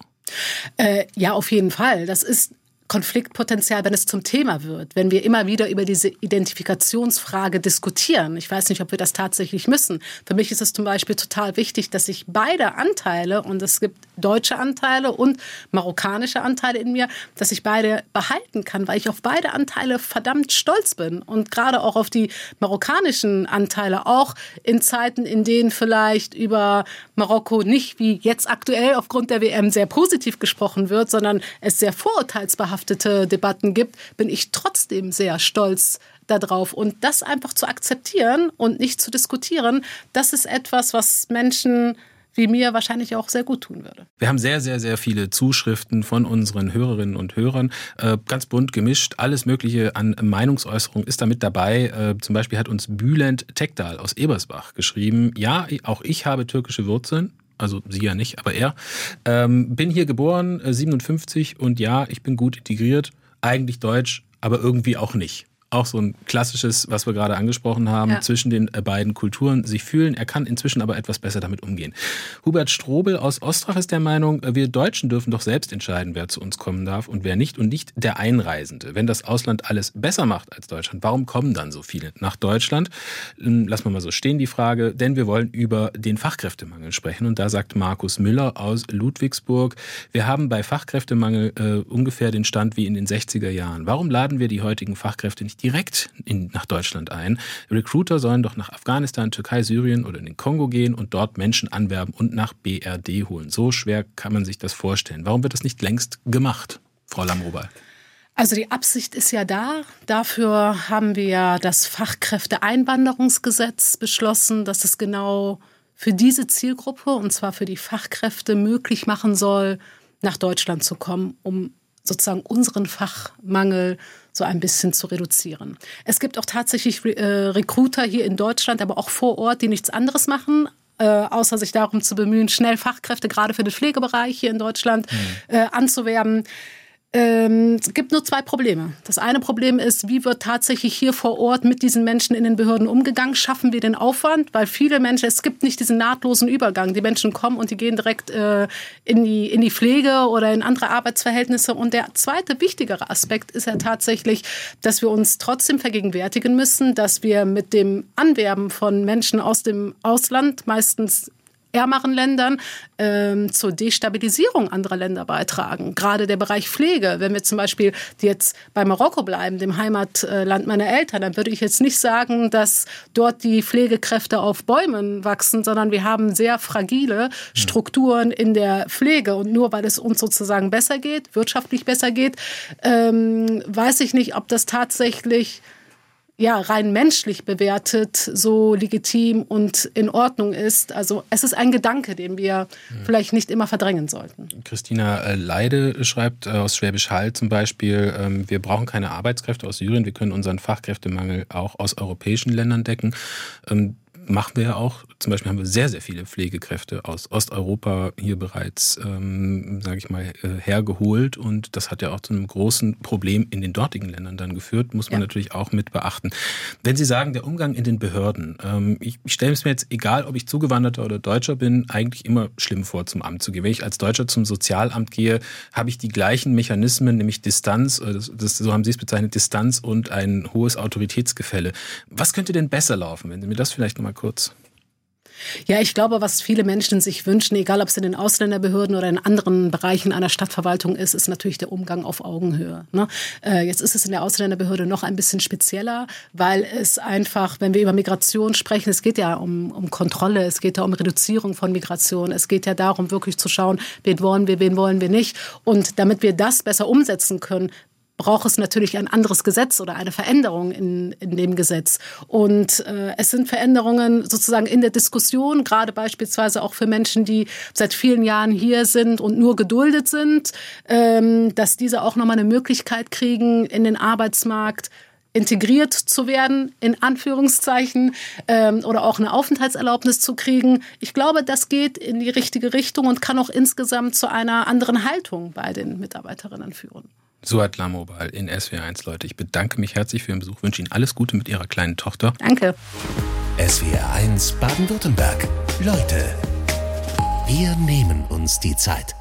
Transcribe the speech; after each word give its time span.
Äh, 0.77 1.07
ja, 1.17 1.33
auf 1.33 1.51
jeden 1.51 1.71
Fall. 1.71 2.07
Das 2.07 2.23
ist 2.23 2.53
Konfliktpotenzial, 2.89 3.85
wenn 3.85 3.95
es 3.95 4.07
zum 4.07 4.23
Thema 4.23 4.63
wird, 4.63 4.95
wenn 4.95 5.11
wir 5.11 5.25
immer 5.25 5.47
wieder 5.47 5.69
über 5.69 5.85
diese 5.85 6.09
Identifikationsfrage 6.09 7.59
diskutieren. 7.59 8.37
Ich 8.37 8.49
weiß 8.51 8.69
nicht, 8.69 8.81
ob 8.81 8.93
wir 8.93 8.99
das 8.99 9.13
tatsächlich 9.13 9.67
müssen. 9.67 10.01
Für 10.25 10.35
mich 10.35 10.53
ist 10.53 10.63
es 10.63 10.73
zum 10.73 10.85
Beispiel 10.85 11.17
total 11.17 11.57
wichtig, 11.57 11.91
dass 11.91 12.09
ich 12.09 12.25
beide 12.29 12.77
Anteile, 12.77 13.43
und 13.43 13.61
es 13.63 13.81
gibt 13.81 13.99
deutsche 14.17 14.57
Anteile 14.57 15.13
und 15.13 15.39
marokkanische 15.73 16.43
Anteile 16.43 16.79
in 16.79 16.93
mir, 16.93 17.09
dass 17.35 17.51
ich 17.51 17.65
beide 17.65 18.05
behalten 18.13 18.65
kann, 18.65 18.87
weil 18.87 18.99
ich 18.99 19.09
auf 19.09 19.21
beide 19.21 19.53
Anteile 19.53 19.99
verdammt 19.99 20.53
stolz 20.53 20.95
bin. 20.95 21.23
Und 21.23 21.51
gerade 21.51 21.81
auch 21.81 21.97
auf 21.97 22.09
die 22.09 22.31
marokkanischen 22.61 23.47
Anteile, 23.47 24.07
auch 24.07 24.35
in 24.63 24.81
Zeiten, 24.81 25.27
in 25.27 25.43
denen 25.43 25.73
vielleicht 25.73 26.35
über 26.35 26.85
Marokko 27.17 27.63
nicht 27.63 27.99
wie 27.99 28.21
jetzt 28.23 28.49
aktuell 28.49 28.95
aufgrund 28.95 29.31
der 29.31 29.41
WM 29.41 29.71
sehr 29.71 29.87
positiv 29.87 30.39
gesprochen 30.39 30.89
wird, 30.89 31.11
sondern 31.11 31.43
es 31.61 31.81
sehr 31.81 31.93
vorurteilsbehaftet 31.93 32.76
behaftete 32.77 33.27
Debatten 33.27 33.73
gibt, 33.73 33.97
bin 34.19 34.29
ich 34.29 34.51
trotzdem 34.51 35.11
sehr 35.11 35.39
stolz 35.39 35.99
darauf. 36.27 36.75
Und 36.75 36.97
das 37.03 37.23
einfach 37.23 37.55
zu 37.55 37.67
akzeptieren 37.67 38.51
und 38.59 38.81
nicht 38.81 39.01
zu 39.01 39.11
diskutieren, 39.11 39.83
das 40.13 40.35
ist 40.35 40.45
etwas, 40.45 40.93
was 40.93 41.29
Menschen 41.31 41.97
wie 42.35 42.49
mir 42.49 42.75
wahrscheinlich 42.75 43.17
auch 43.17 43.31
sehr 43.31 43.45
gut 43.45 43.63
tun 43.63 43.83
würde. 43.85 44.07
Wir 44.19 44.29
haben 44.29 44.37
sehr, 44.37 44.61
sehr, 44.61 44.79
sehr 44.79 44.99
viele 44.99 45.31
Zuschriften 45.31 46.03
von 46.03 46.27
unseren 46.27 46.75
Hörerinnen 46.75 47.17
und 47.17 47.35
Hörern, 47.35 47.73
äh, 47.97 48.19
ganz 48.29 48.45
bunt 48.45 48.75
gemischt. 48.75 49.15
Alles 49.17 49.47
Mögliche 49.47 49.97
an 49.97 50.15
Meinungsäußerung 50.21 51.05
ist 51.05 51.23
da 51.23 51.25
mit 51.25 51.43
dabei. 51.43 51.87
Äh, 51.87 52.19
zum 52.21 52.35
Beispiel 52.35 52.59
hat 52.59 52.69
uns 52.69 52.89
Bülent 52.91 53.47
Tekdal 53.55 53.97
aus 53.97 54.13
Ebersbach 54.13 54.75
geschrieben, 54.75 55.33
ja, 55.35 55.67
auch 55.85 56.03
ich 56.03 56.27
habe 56.27 56.47
türkische 56.47 56.85
Wurzeln 56.85 57.33
also 57.59 57.83
sie 57.89 58.05
ja 58.05 58.15
nicht, 58.15 58.39
aber 58.39 58.55
er. 58.55 58.75
Ähm, 59.25 59.75
bin 59.75 59.91
hier 59.91 60.07
geboren, 60.07 60.61
äh, 60.61 60.73
57 60.73 61.59
und 61.59 61.81
ja, 61.81 62.07
ich 62.09 62.23
bin 62.23 62.37
gut 62.37 62.59
integriert, 62.59 63.11
eigentlich 63.41 63.79
deutsch, 63.81 64.25
aber 64.41 64.59
irgendwie 64.59 64.97
auch 64.97 65.15
nicht 65.15 65.47
auch 65.77 65.87
so 65.87 65.99
ein 65.99 66.15
klassisches, 66.27 66.87
was 66.91 67.07
wir 67.07 67.13
gerade 67.13 67.37
angesprochen 67.37 67.89
haben, 67.89 68.11
ja. 68.11 68.21
zwischen 68.21 68.51
den 68.51 68.73
äh, 68.75 68.83
beiden 68.83 69.15
Kulturen 69.15 69.65
sich 69.65 69.85
fühlen. 69.85 70.15
Er 70.15 70.27
kann 70.27 70.47
inzwischen 70.47 70.83
aber 70.83 70.97
etwas 70.97 71.19
besser 71.19 71.41
damit 71.41 71.63
umgehen. 71.63 71.95
Hubert 72.45 72.71
Strobel 72.71 73.17
aus 73.17 73.43
Ostrach 73.43 73.77
ist 73.77 73.93
der 73.93 74.01
Meinung, 74.01 74.43
äh, 74.43 74.55
wir 74.55 74.69
Deutschen 74.69 75.09
dürfen 75.09 75.31
doch 75.31 75.43
selbst 75.43 75.73
entscheiden, 75.73 76.15
wer 76.15 76.29
zu 76.29 76.41
uns 76.41 76.59
kommen 76.59 76.85
darf 76.85 77.09
und 77.09 77.25
wer 77.25 77.37
nicht 77.37 77.59
und 77.59 77.69
nicht 77.69 77.93
der 77.95 78.19
Einreisende. 78.19 78.95
Wenn 78.95 79.07
das 79.07 79.25
Ausland 79.25 79.71
alles 79.71 79.93
besser 79.95 80.27
macht 80.27 80.53
als 80.55 80.67
Deutschland, 80.67 81.05
warum 81.05 81.27
kommen 81.27 81.55
dann 81.55 81.71
so 81.71 81.83
viele 81.83 82.13
nach 82.19 82.37
Deutschland? 82.37 82.89
Ähm, 83.41 83.69
lassen 83.69 83.85
wir 83.85 83.91
mal 83.91 84.01
so 84.01 84.11
stehen 84.11 84.39
die 84.39 84.47
Frage, 84.47 84.95
denn 84.95 85.17
wir 85.17 85.27
wollen 85.27 85.51
über 85.51 85.91
den 85.97 86.17
Fachkräftemangel 86.17 86.93
sprechen 86.93 87.27
und 87.27 87.39
da 87.39 87.49
sagt 87.49 87.77
Markus 87.77 88.19
Müller 88.19 88.57
aus 88.57 88.85
Ludwigsburg, 88.91 89.77
wir 90.13 90.27
haben 90.27 90.49
bei 90.49 90.63
Fachkräftemangel 90.63 91.53
äh, 91.59 91.91
ungefähr 91.91 92.31
den 92.31 92.45
Stand 92.45 92.77
wie 92.77 92.87
in 92.87 92.95
den 92.95 93.07
60er 93.07 93.51
Jahren. 93.51 93.87
Warum 93.87 94.11
laden 94.11 94.39
wir 94.39 94.49
die 94.49 94.63
heutigen 94.63 94.97
Fachkräfte 94.97 95.45
nicht 95.45 95.63
direkt 95.67 96.11
in, 96.25 96.49
nach 96.55 96.65
Deutschland 96.65 97.11
ein. 97.11 97.41
Recruiter 97.73 98.21
sollen 98.21 98.45
doch 98.45 98.57
nach 98.57 98.71
Afghanistan, 98.71 99.33
Türkei, 99.33 99.65
Syrien 99.65 100.05
oder 100.05 100.21
in 100.21 100.27
den 100.27 100.37
Kongo 100.37 100.69
gehen 100.69 100.95
und 100.95 101.13
dort 101.13 101.39
Menschen 101.39 101.73
anwerben 101.73 102.15
und 102.17 102.33
nach 102.33 102.53
BRD 102.53 103.29
holen. 103.29 103.51
So 103.51 103.73
schwer 103.73 104.05
kann 104.15 104.33
man 104.33 104.45
sich 104.45 104.59
das 104.59 104.73
vorstellen. 104.73 105.27
Warum 105.27 105.43
wird 105.43 105.55
das 105.55 105.65
nicht 105.65 105.83
längst 105.83 106.21
gemacht, 106.25 106.79
Frau 107.09 107.25
Lamrobal? 107.25 107.69
Also 108.37 108.55
die 108.55 108.71
Absicht 108.71 109.17
ist 109.17 109.33
ja 109.33 109.45
da. 109.45 109.83
Dafür 110.05 110.89
haben 110.89 111.17
wir 111.17 111.25
ja 111.25 111.59
das 111.59 111.87
Fachkräfteeinwanderungsgesetz 111.87 113.97
beschlossen, 113.97 114.65
dass 114.65 114.85
es 114.85 114.99
genau 114.99 115.59
für 115.97 116.13
diese 116.13 116.47
Zielgruppe, 116.47 117.11
und 117.11 117.33
zwar 117.33 117.53
für 117.53 117.65
die 117.65 117.77
Fachkräfte, 117.77 118.55
möglich 118.55 119.09
machen 119.09 119.35
soll, 119.35 119.81
nach 120.23 120.37
Deutschland 120.37 120.85
zu 120.85 120.95
kommen, 120.95 121.37
um 121.43 121.75
sozusagen 122.05 122.43
unseren 122.43 122.87
Fachmangel 122.87 123.99
so 124.37 124.45
ein 124.45 124.61
bisschen 124.61 124.93
zu 124.93 125.07
reduzieren. 125.07 125.79
Es 126.05 126.21
gibt 126.21 126.39
auch 126.39 126.45
tatsächlich 126.45 127.05
äh, 127.05 127.25
Recruiter 127.25 128.03
hier 128.03 128.27
in 128.27 128.37
Deutschland, 128.37 128.83
aber 128.83 128.99
auch 128.99 129.09
vor 129.09 129.39
Ort, 129.39 129.63
die 129.63 129.69
nichts 129.69 129.89
anderes 129.89 130.27
machen, 130.27 130.69
äh, 130.99 131.07
außer 131.07 131.57
sich 131.57 131.73
darum 131.73 132.03
zu 132.03 132.15
bemühen, 132.15 132.49
schnell 132.49 132.77
Fachkräfte 132.77 133.29
gerade 133.29 133.55
für 133.55 133.65
den 133.65 133.73
Pflegebereich 133.73 134.39
hier 134.39 134.51
in 134.51 134.59
Deutschland 134.59 135.11
mhm. 135.11 135.55
äh, 135.55 135.67
anzuwerben. 135.73 136.45
Ähm, 137.13 137.77
es 137.81 137.95
gibt 137.95 138.13
nur 138.13 138.25
zwei 138.25 138.43
Probleme. 138.43 138.93
Das 139.05 139.17
eine 139.17 139.41
Problem 139.41 139.79
ist, 139.79 140.09
wie 140.09 140.25
wird 140.25 140.43
tatsächlich 140.43 140.95
hier 140.95 141.13
vor 141.13 141.39
Ort 141.39 141.65
mit 141.65 141.83
diesen 141.83 142.05
Menschen 142.05 142.35
in 142.37 142.45
den 142.45 142.57
Behörden 142.57 142.89
umgegangen? 142.89 143.35
Schaffen 143.35 143.73
wir 143.73 143.81
den 143.81 143.95
Aufwand? 143.95 144.53
Weil 144.53 144.67
viele 144.67 145.01
Menschen, 145.01 145.27
es 145.27 145.41
gibt 145.43 145.63
nicht 145.63 145.81
diesen 145.81 145.97
nahtlosen 145.97 146.47
Übergang. 146.47 146.93
Die 146.95 147.01
Menschen 147.01 147.33
kommen 147.33 147.57
und 147.57 147.71
die 147.71 147.77
gehen 147.77 147.97
direkt 147.97 148.31
äh, 148.31 148.69
in, 149.05 149.25
die, 149.25 149.51
in 149.51 149.61
die 149.63 149.71
Pflege 149.71 150.29
oder 150.29 150.53
in 150.53 150.63
andere 150.63 150.91
Arbeitsverhältnisse. 150.91 151.75
Und 151.75 151.95
der 151.95 152.09
zweite 152.15 152.61
wichtigere 152.61 153.09
Aspekt 153.09 153.53
ist 153.53 153.67
ja 153.67 153.77
tatsächlich, 153.77 154.43
dass 154.83 155.01
wir 155.01 155.09
uns 155.09 155.39
trotzdem 155.39 155.79
vergegenwärtigen 155.79 156.55
müssen, 156.55 156.95
dass 156.95 157.23
wir 157.23 157.45
mit 157.47 157.73
dem 157.73 158.09
Anwerben 158.17 158.69
von 158.69 159.05
Menschen 159.05 159.41
aus 159.41 159.63
dem 159.63 159.95
Ausland 160.03 160.67
meistens 160.67 161.31
ärmeren 161.77 162.13
Ländern 162.13 162.61
ähm, 162.99 163.53
zur 163.53 163.73
Destabilisierung 163.73 164.73
anderer 164.73 164.97
Länder 164.97 165.25
beitragen. 165.25 165.95
Gerade 165.95 166.27
der 166.27 166.37
Bereich 166.37 166.69
Pflege, 166.69 167.17
wenn 167.19 167.35
wir 167.35 167.43
zum 167.43 167.59
Beispiel 167.59 167.93
jetzt 168.21 168.57
bei 168.75 168.85
Marokko 168.85 169.23
bleiben, 169.23 169.59
dem 169.59 169.77
Heimatland 169.77 170.67
meiner 170.67 170.89
Eltern, 170.89 171.21
dann 171.21 171.37
würde 171.37 171.51
ich 171.51 171.61
jetzt 171.61 171.81
nicht 171.81 171.99
sagen, 171.99 172.51
dass 172.51 172.87
dort 173.15 173.45
die 173.45 173.63
Pflegekräfte 173.63 174.41
auf 174.41 174.65
Bäumen 174.65 175.25
wachsen, 175.25 175.63
sondern 175.65 175.91
wir 175.91 176.05
haben 176.05 176.35
sehr 176.35 176.59
fragile 176.59 177.29
Strukturen 177.55 178.31
in 178.31 178.55
der 178.55 178.87
Pflege. 178.89 179.37
Und 179.37 179.53
nur 179.53 179.73
weil 179.73 179.85
es 179.85 179.99
uns 179.99 180.19
sozusagen 180.19 180.71
besser 180.71 180.99
geht, 180.99 181.35
wirtschaftlich 181.37 181.85
besser 181.85 182.11
geht, 182.11 182.37
ähm, 182.83 183.63
weiß 183.67 184.01
ich 184.01 184.15
nicht, 184.15 184.35
ob 184.35 184.49
das 184.49 184.67
tatsächlich 184.67 185.63
ja, 186.39 186.61
rein 186.61 186.93
menschlich 186.93 187.47
bewertet 187.47 188.17
so 188.17 188.75
legitim 188.75 189.43
und 189.43 189.87
in 189.95 190.11
Ordnung 190.11 190.53
ist. 190.53 190.93
Also 190.93 191.25
es 191.31 191.43
ist 191.45 191.57
ein 191.57 191.73
Gedanke, 191.73 192.15
den 192.15 192.37
wir 192.37 192.69
mhm. 192.91 193.05
vielleicht 193.07 193.33
nicht 193.33 193.51
immer 193.51 193.67
verdrängen 193.67 194.07
sollten. 194.07 194.49
Christina 194.65 195.21
äh, 195.21 195.35
Leide 195.35 196.05
schreibt 196.05 196.47
äh, 196.47 196.51
aus 196.51 196.77
Schwäbisch 196.77 197.09
Hall 197.09 197.33
zum 197.33 197.49
Beispiel, 197.49 198.15
ähm, 198.19 198.51
wir 198.51 198.61
brauchen 198.61 198.85
keine 198.85 199.13
Arbeitskräfte 199.13 199.67
aus 199.67 199.79
Syrien, 199.79 200.05
wir 200.05 200.13
können 200.13 200.33
unseren 200.33 200.59
Fachkräftemangel 200.59 201.47
auch 201.49 201.79
aus 201.79 201.97
europäischen 201.97 202.53
Ländern 202.53 202.85
decken. 202.85 203.15
Machen 204.29 204.57
wir 204.57 204.65
ja 204.65 204.75
auch. 204.75 205.05
Zum 205.21 205.31
Beispiel 205.31 205.51
haben 205.51 205.59
wir 205.59 205.67
sehr, 205.67 205.89
sehr 205.89 206.01
viele 206.01 206.27
Pflegekräfte 206.27 207.05
aus 207.05 207.31
Osteuropa 207.31 208.13
hier 208.19 208.37
bereits, 208.37 208.99
ähm, 209.05 209.81
sage 209.81 209.99
ich 209.99 210.11
mal, 210.11 210.33
äh, 210.43 210.49
hergeholt. 210.61 211.37
Und 211.37 211.77
das 211.77 211.91
hat 211.91 212.03
ja 212.03 212.11
auch 212.11 212.21
zu 212.21 212.33
einem 212.33 212.47
großen 212.47 212.99
Problem 213.01 213.47
in 213.51 213.61
den 213.61 213.73
dortigen 213.73 214.09
Ländern 214.09 214.37
dann 214.37 214.53
geführt, 214.55 214.95
muss 214.95 215.11
man 215.11 215.21
ja. 215.21 215.27
natürlich 215.27 215.53
auch 215.53 215.71
mit 215.71 215.93
beachten. 215.93 216.31
Wenn 216.83 216.97
Sie 216.97 217.05
sagen, 217.05 217.33
der 217.35 217.47
Umgang 217.47 217.75
in 217.75 217.85
den 217.85 218.01
Behörden, 218.01 218.59
ähm, 218.65 218.97
ich, 219.01 219.19
ich 219.25 219.33
stelle 219.33 219.53
es 219.53 219.65
mir 219.65 219.71
jetzt, 219.71 219.87
egal 219.91 220.25
ob 220.25 220.35
ich 220.35 220.49
Zugewanderter 220.49 221.05
oder 221.05 221.21
Deutscher 221.21 221.55
bin, 221.55 221.87
eigentlich 221.89 222.25
immer 222.25 222.49
schlimm 222.59 222.83
vor, 222.83 223.07
zum 223.07 223.23
Amt 223.23 223.45
zu 223.45 223.53
gehen. 223.53 223.63
Wenn 223.63 223.71
ich 223.71 223.85
als 223.85 223.99
Deutscher 223.99 224.27
zum 224.27 224.45
Sozialamt 224.45 225.13
gehe, 225.13 225.39
habe 225.73 225.89
ich 225.89 225.99
die 225.99 226.09
gleichen 226.09 226.53
Mechanismen, 226.55 227.17
nämlich 227.17 227.43
Distanz, 227.43 228.01
äh, 228.01 228.13
das, 228.13 228.33
das, 228.35 228.59
so 228.59 228.73
haben 228.73 228.83
Sie 228.83 228.91
es 228.91 228.99
bezeichnet, 228.99 229.37
Distanz 229.37 229.79
und 229.79 230.11
ein 230.11 230.49
hohes 230.53 230.77
Autoritätsgefälle. 230.77 231.73
Was 232.11 232.33
könnte 232.33 232.53
denn 232.53 232.69
besser 232.69 232.97
laufen, 232.97 233.31
wenn 233.31 233.41
Sie 233.41 233.47
mir 233.47 233.55
das 233.55 233.73
vielleicht 233.73 233.99
nochmal 233.99 234.16
kurz. 234.17 234.53
Ja, 235.67 235.81
ich 235.81 235.95
glaube, 235.95 236.21
was 236.21 236.41
viele 236.41 236.65
Menschen 236.65 237.01
sich 237.01 237.27
wünschen, 237.27 237.57
egal 237.57 237.81
ob 237.81 237.89
es 237.89 237.97
in 237.97 238.03
den 238.03 238.15
Ausländerbehörden 238.15 238.97
oder 238.97 239.09
in 239.09 239.19
anderen 239.19 239.71
Bereichen 239.71 240.13
einer 240.13 240.29
Stadtverwaltung 240.29 240.97
ist, 240.97 241.15
ist 241.15 241.29
natürlich 241.29 241.59
der 241.59 241.73
Umgang 241.73 242.05
auf 242.05 242.25
Augenhöhe. 242.25 242.87
Ne? 242.93 243.09
Äh, 243.45 243.67
jetzt 243.67 243.81
ist 243.81 243.95
es 243.95 244.05
in 244.05 244.13
der 244.13 244.23
Ausländerbehörde 244.23 244.87
noch 244.87 245.03
ein 245.03 245.17
bisschen 245.17 245.41
spezieller, 245.41 246.07
weil 246.33 246.65
es 246.65 246.99
einfach, 246.99 247.61
wenn 247.61 247.75
wir 247.75 247.83
über 247.83 247.93
Migration 247.93 248.55
sprechen, 248.55 248.91
es 248.91 249.03
geht 249.03 249.19
ja 249.19 249.35
um, 249.35 249.71
um 249.71 249.91
Kontrolle, 249.91 250.45
es 250.45 250.61
geht 250.61 250.79
ja 250.79 250.85
um 250.85 250.93
Reduzierung 250.93 251.55
von 251.55 251.73
Migration, 251.73 252.33
es 252.33 252.49
geht 252.49 252.67
ja 252.67 252.75
darum, 252.75 253.11
wirklich 253.11 253.37
zu 253.37 253.49
schauen, 253.49 253.81
wen 254.05 254.21
wollen 254.21 254.47
wir, 254.47 254.59
wen 254.59 254.77
wollen 254.77 255.01
wir 255.01 255.09
nicht. 255.09 255.37
Und 255.65 255.99
damit 255.99 256.23
wir 256.23 256.33
das 256.33 256.63
besser 256.63 256.89
umsetzen 256.89 257.41
können, 257.41 257.71
braucht 258.17 258.47
es 258.47 258.59
natürlich 258.59 258.97
ein 258.97 259.09
anderes 259.09 259.45
Gesetz 259.45 259.81
oder 259.81 259.95
eine 259.97 260.13
Veränderung 260.13 260.73
in, 260.73 261.13
in 261.21 261.37
dem 261.37 261.55
Gesetz. 261.55 261.99
Und 262.27 262.85
äh, 262.87 263.15
es 263.19 263.31
sind 263.31 263.49
Veränderungen 263.49 264.29
sozusagen 264.29 264.67
in 264.67 264.81
der 264.81 264.91
Diskussion, 264.91 265.65
gerade 265.65 265.93
beispielsweise 265.93 266.63
auch 266.63 266.75
für 266.75 266.87
Menschen, 266.87 267.25
die 267.25 267.47
seit 267.75 267.95
vielen 267.95 268.23
Jahren 268.23 268.51
hier 268.51 268.87
sind 268.87 269.21
und 269.21 269.39
nur 269.39 269.57
geduldet 269.57 270.09
sind, 270.09 270.53
ähm, 270.89 271.55
dass 271.55 271.77
diese 271.77 272.03
auch 272.03 272.17
nochmal 272.17 272.39
eine 272.39 272.49
Möglichkeit 272.49 273.11
kriegen, 273.11 273.67
in 273.67 273.85
den 273.85 273.97
Arbeitsmarkt 273.97 274.91
integriert 275.37 275.93
zu 275.93 276.27
werden, 276.27 276.75
in 276.81 277.03
Anführungszeichen, 277.03 278.15
ähm, 278.49 278.83
oder 278.87 279.05
auch 279.05 279.19
eine 279.19 279.35
Aufenthaltserlaubnis 279.35 280.19
zu 280.19 280.35
kriegen. 280.35 280.83
Ich 280.99 281.13
glaube, 281.13 281.45
das 281.45 281.69
geht 281.69 281.99
in 281.99 282.21
die 282.21 282.31
richtige 282.31 282.73
Richtung 282.73 283.07
und 283.07 283.21
kann 283.21 283.39
auch 283.39 283.51
insgesamt 283.51 284.15
zu 284.15 284.31
einer 284.31 284.67
anderen 284.67 285.05
Haltung 285.05 285.53
bei 285.53 285.75
den 285.75 286.01
Mitarbeiterinnen 286.01 286.73
führen. 286.73 287.11
Suat 287.47 287.77
Lamobal 287.77 288.29
in 288.31 288.51
SW1, 288.51 289.07
Leute. 289.07 289.27
Ich 289.27 289.37
bedanke 289.37 289.81
mich 289.81 289.95
herzlich 289.95 290.25
für 290.25 290.33
Ihren 290.33 290.41
Besuch, 290.41 290.63
wünsche 290.63 290.83
Ihnen 290.83 290.91
alles 290.91 291.15
Gute 291.15 291.37
mit 291.37 291.49
Ihrer 291.49 291.69
kleinen 291.69 291.97
Tochter. 291.97 292.33
Danke. 292.39 292.75
SWR1 293.59 294.59
Baden-Württemberg. 294.59 295.47
Leute, 295.81 296.35
wir 297.47 297.77
nehmen 297.77 298.25
uns 298.27 298.59
die 298.59 298.75
Zeit. 298.75 299.15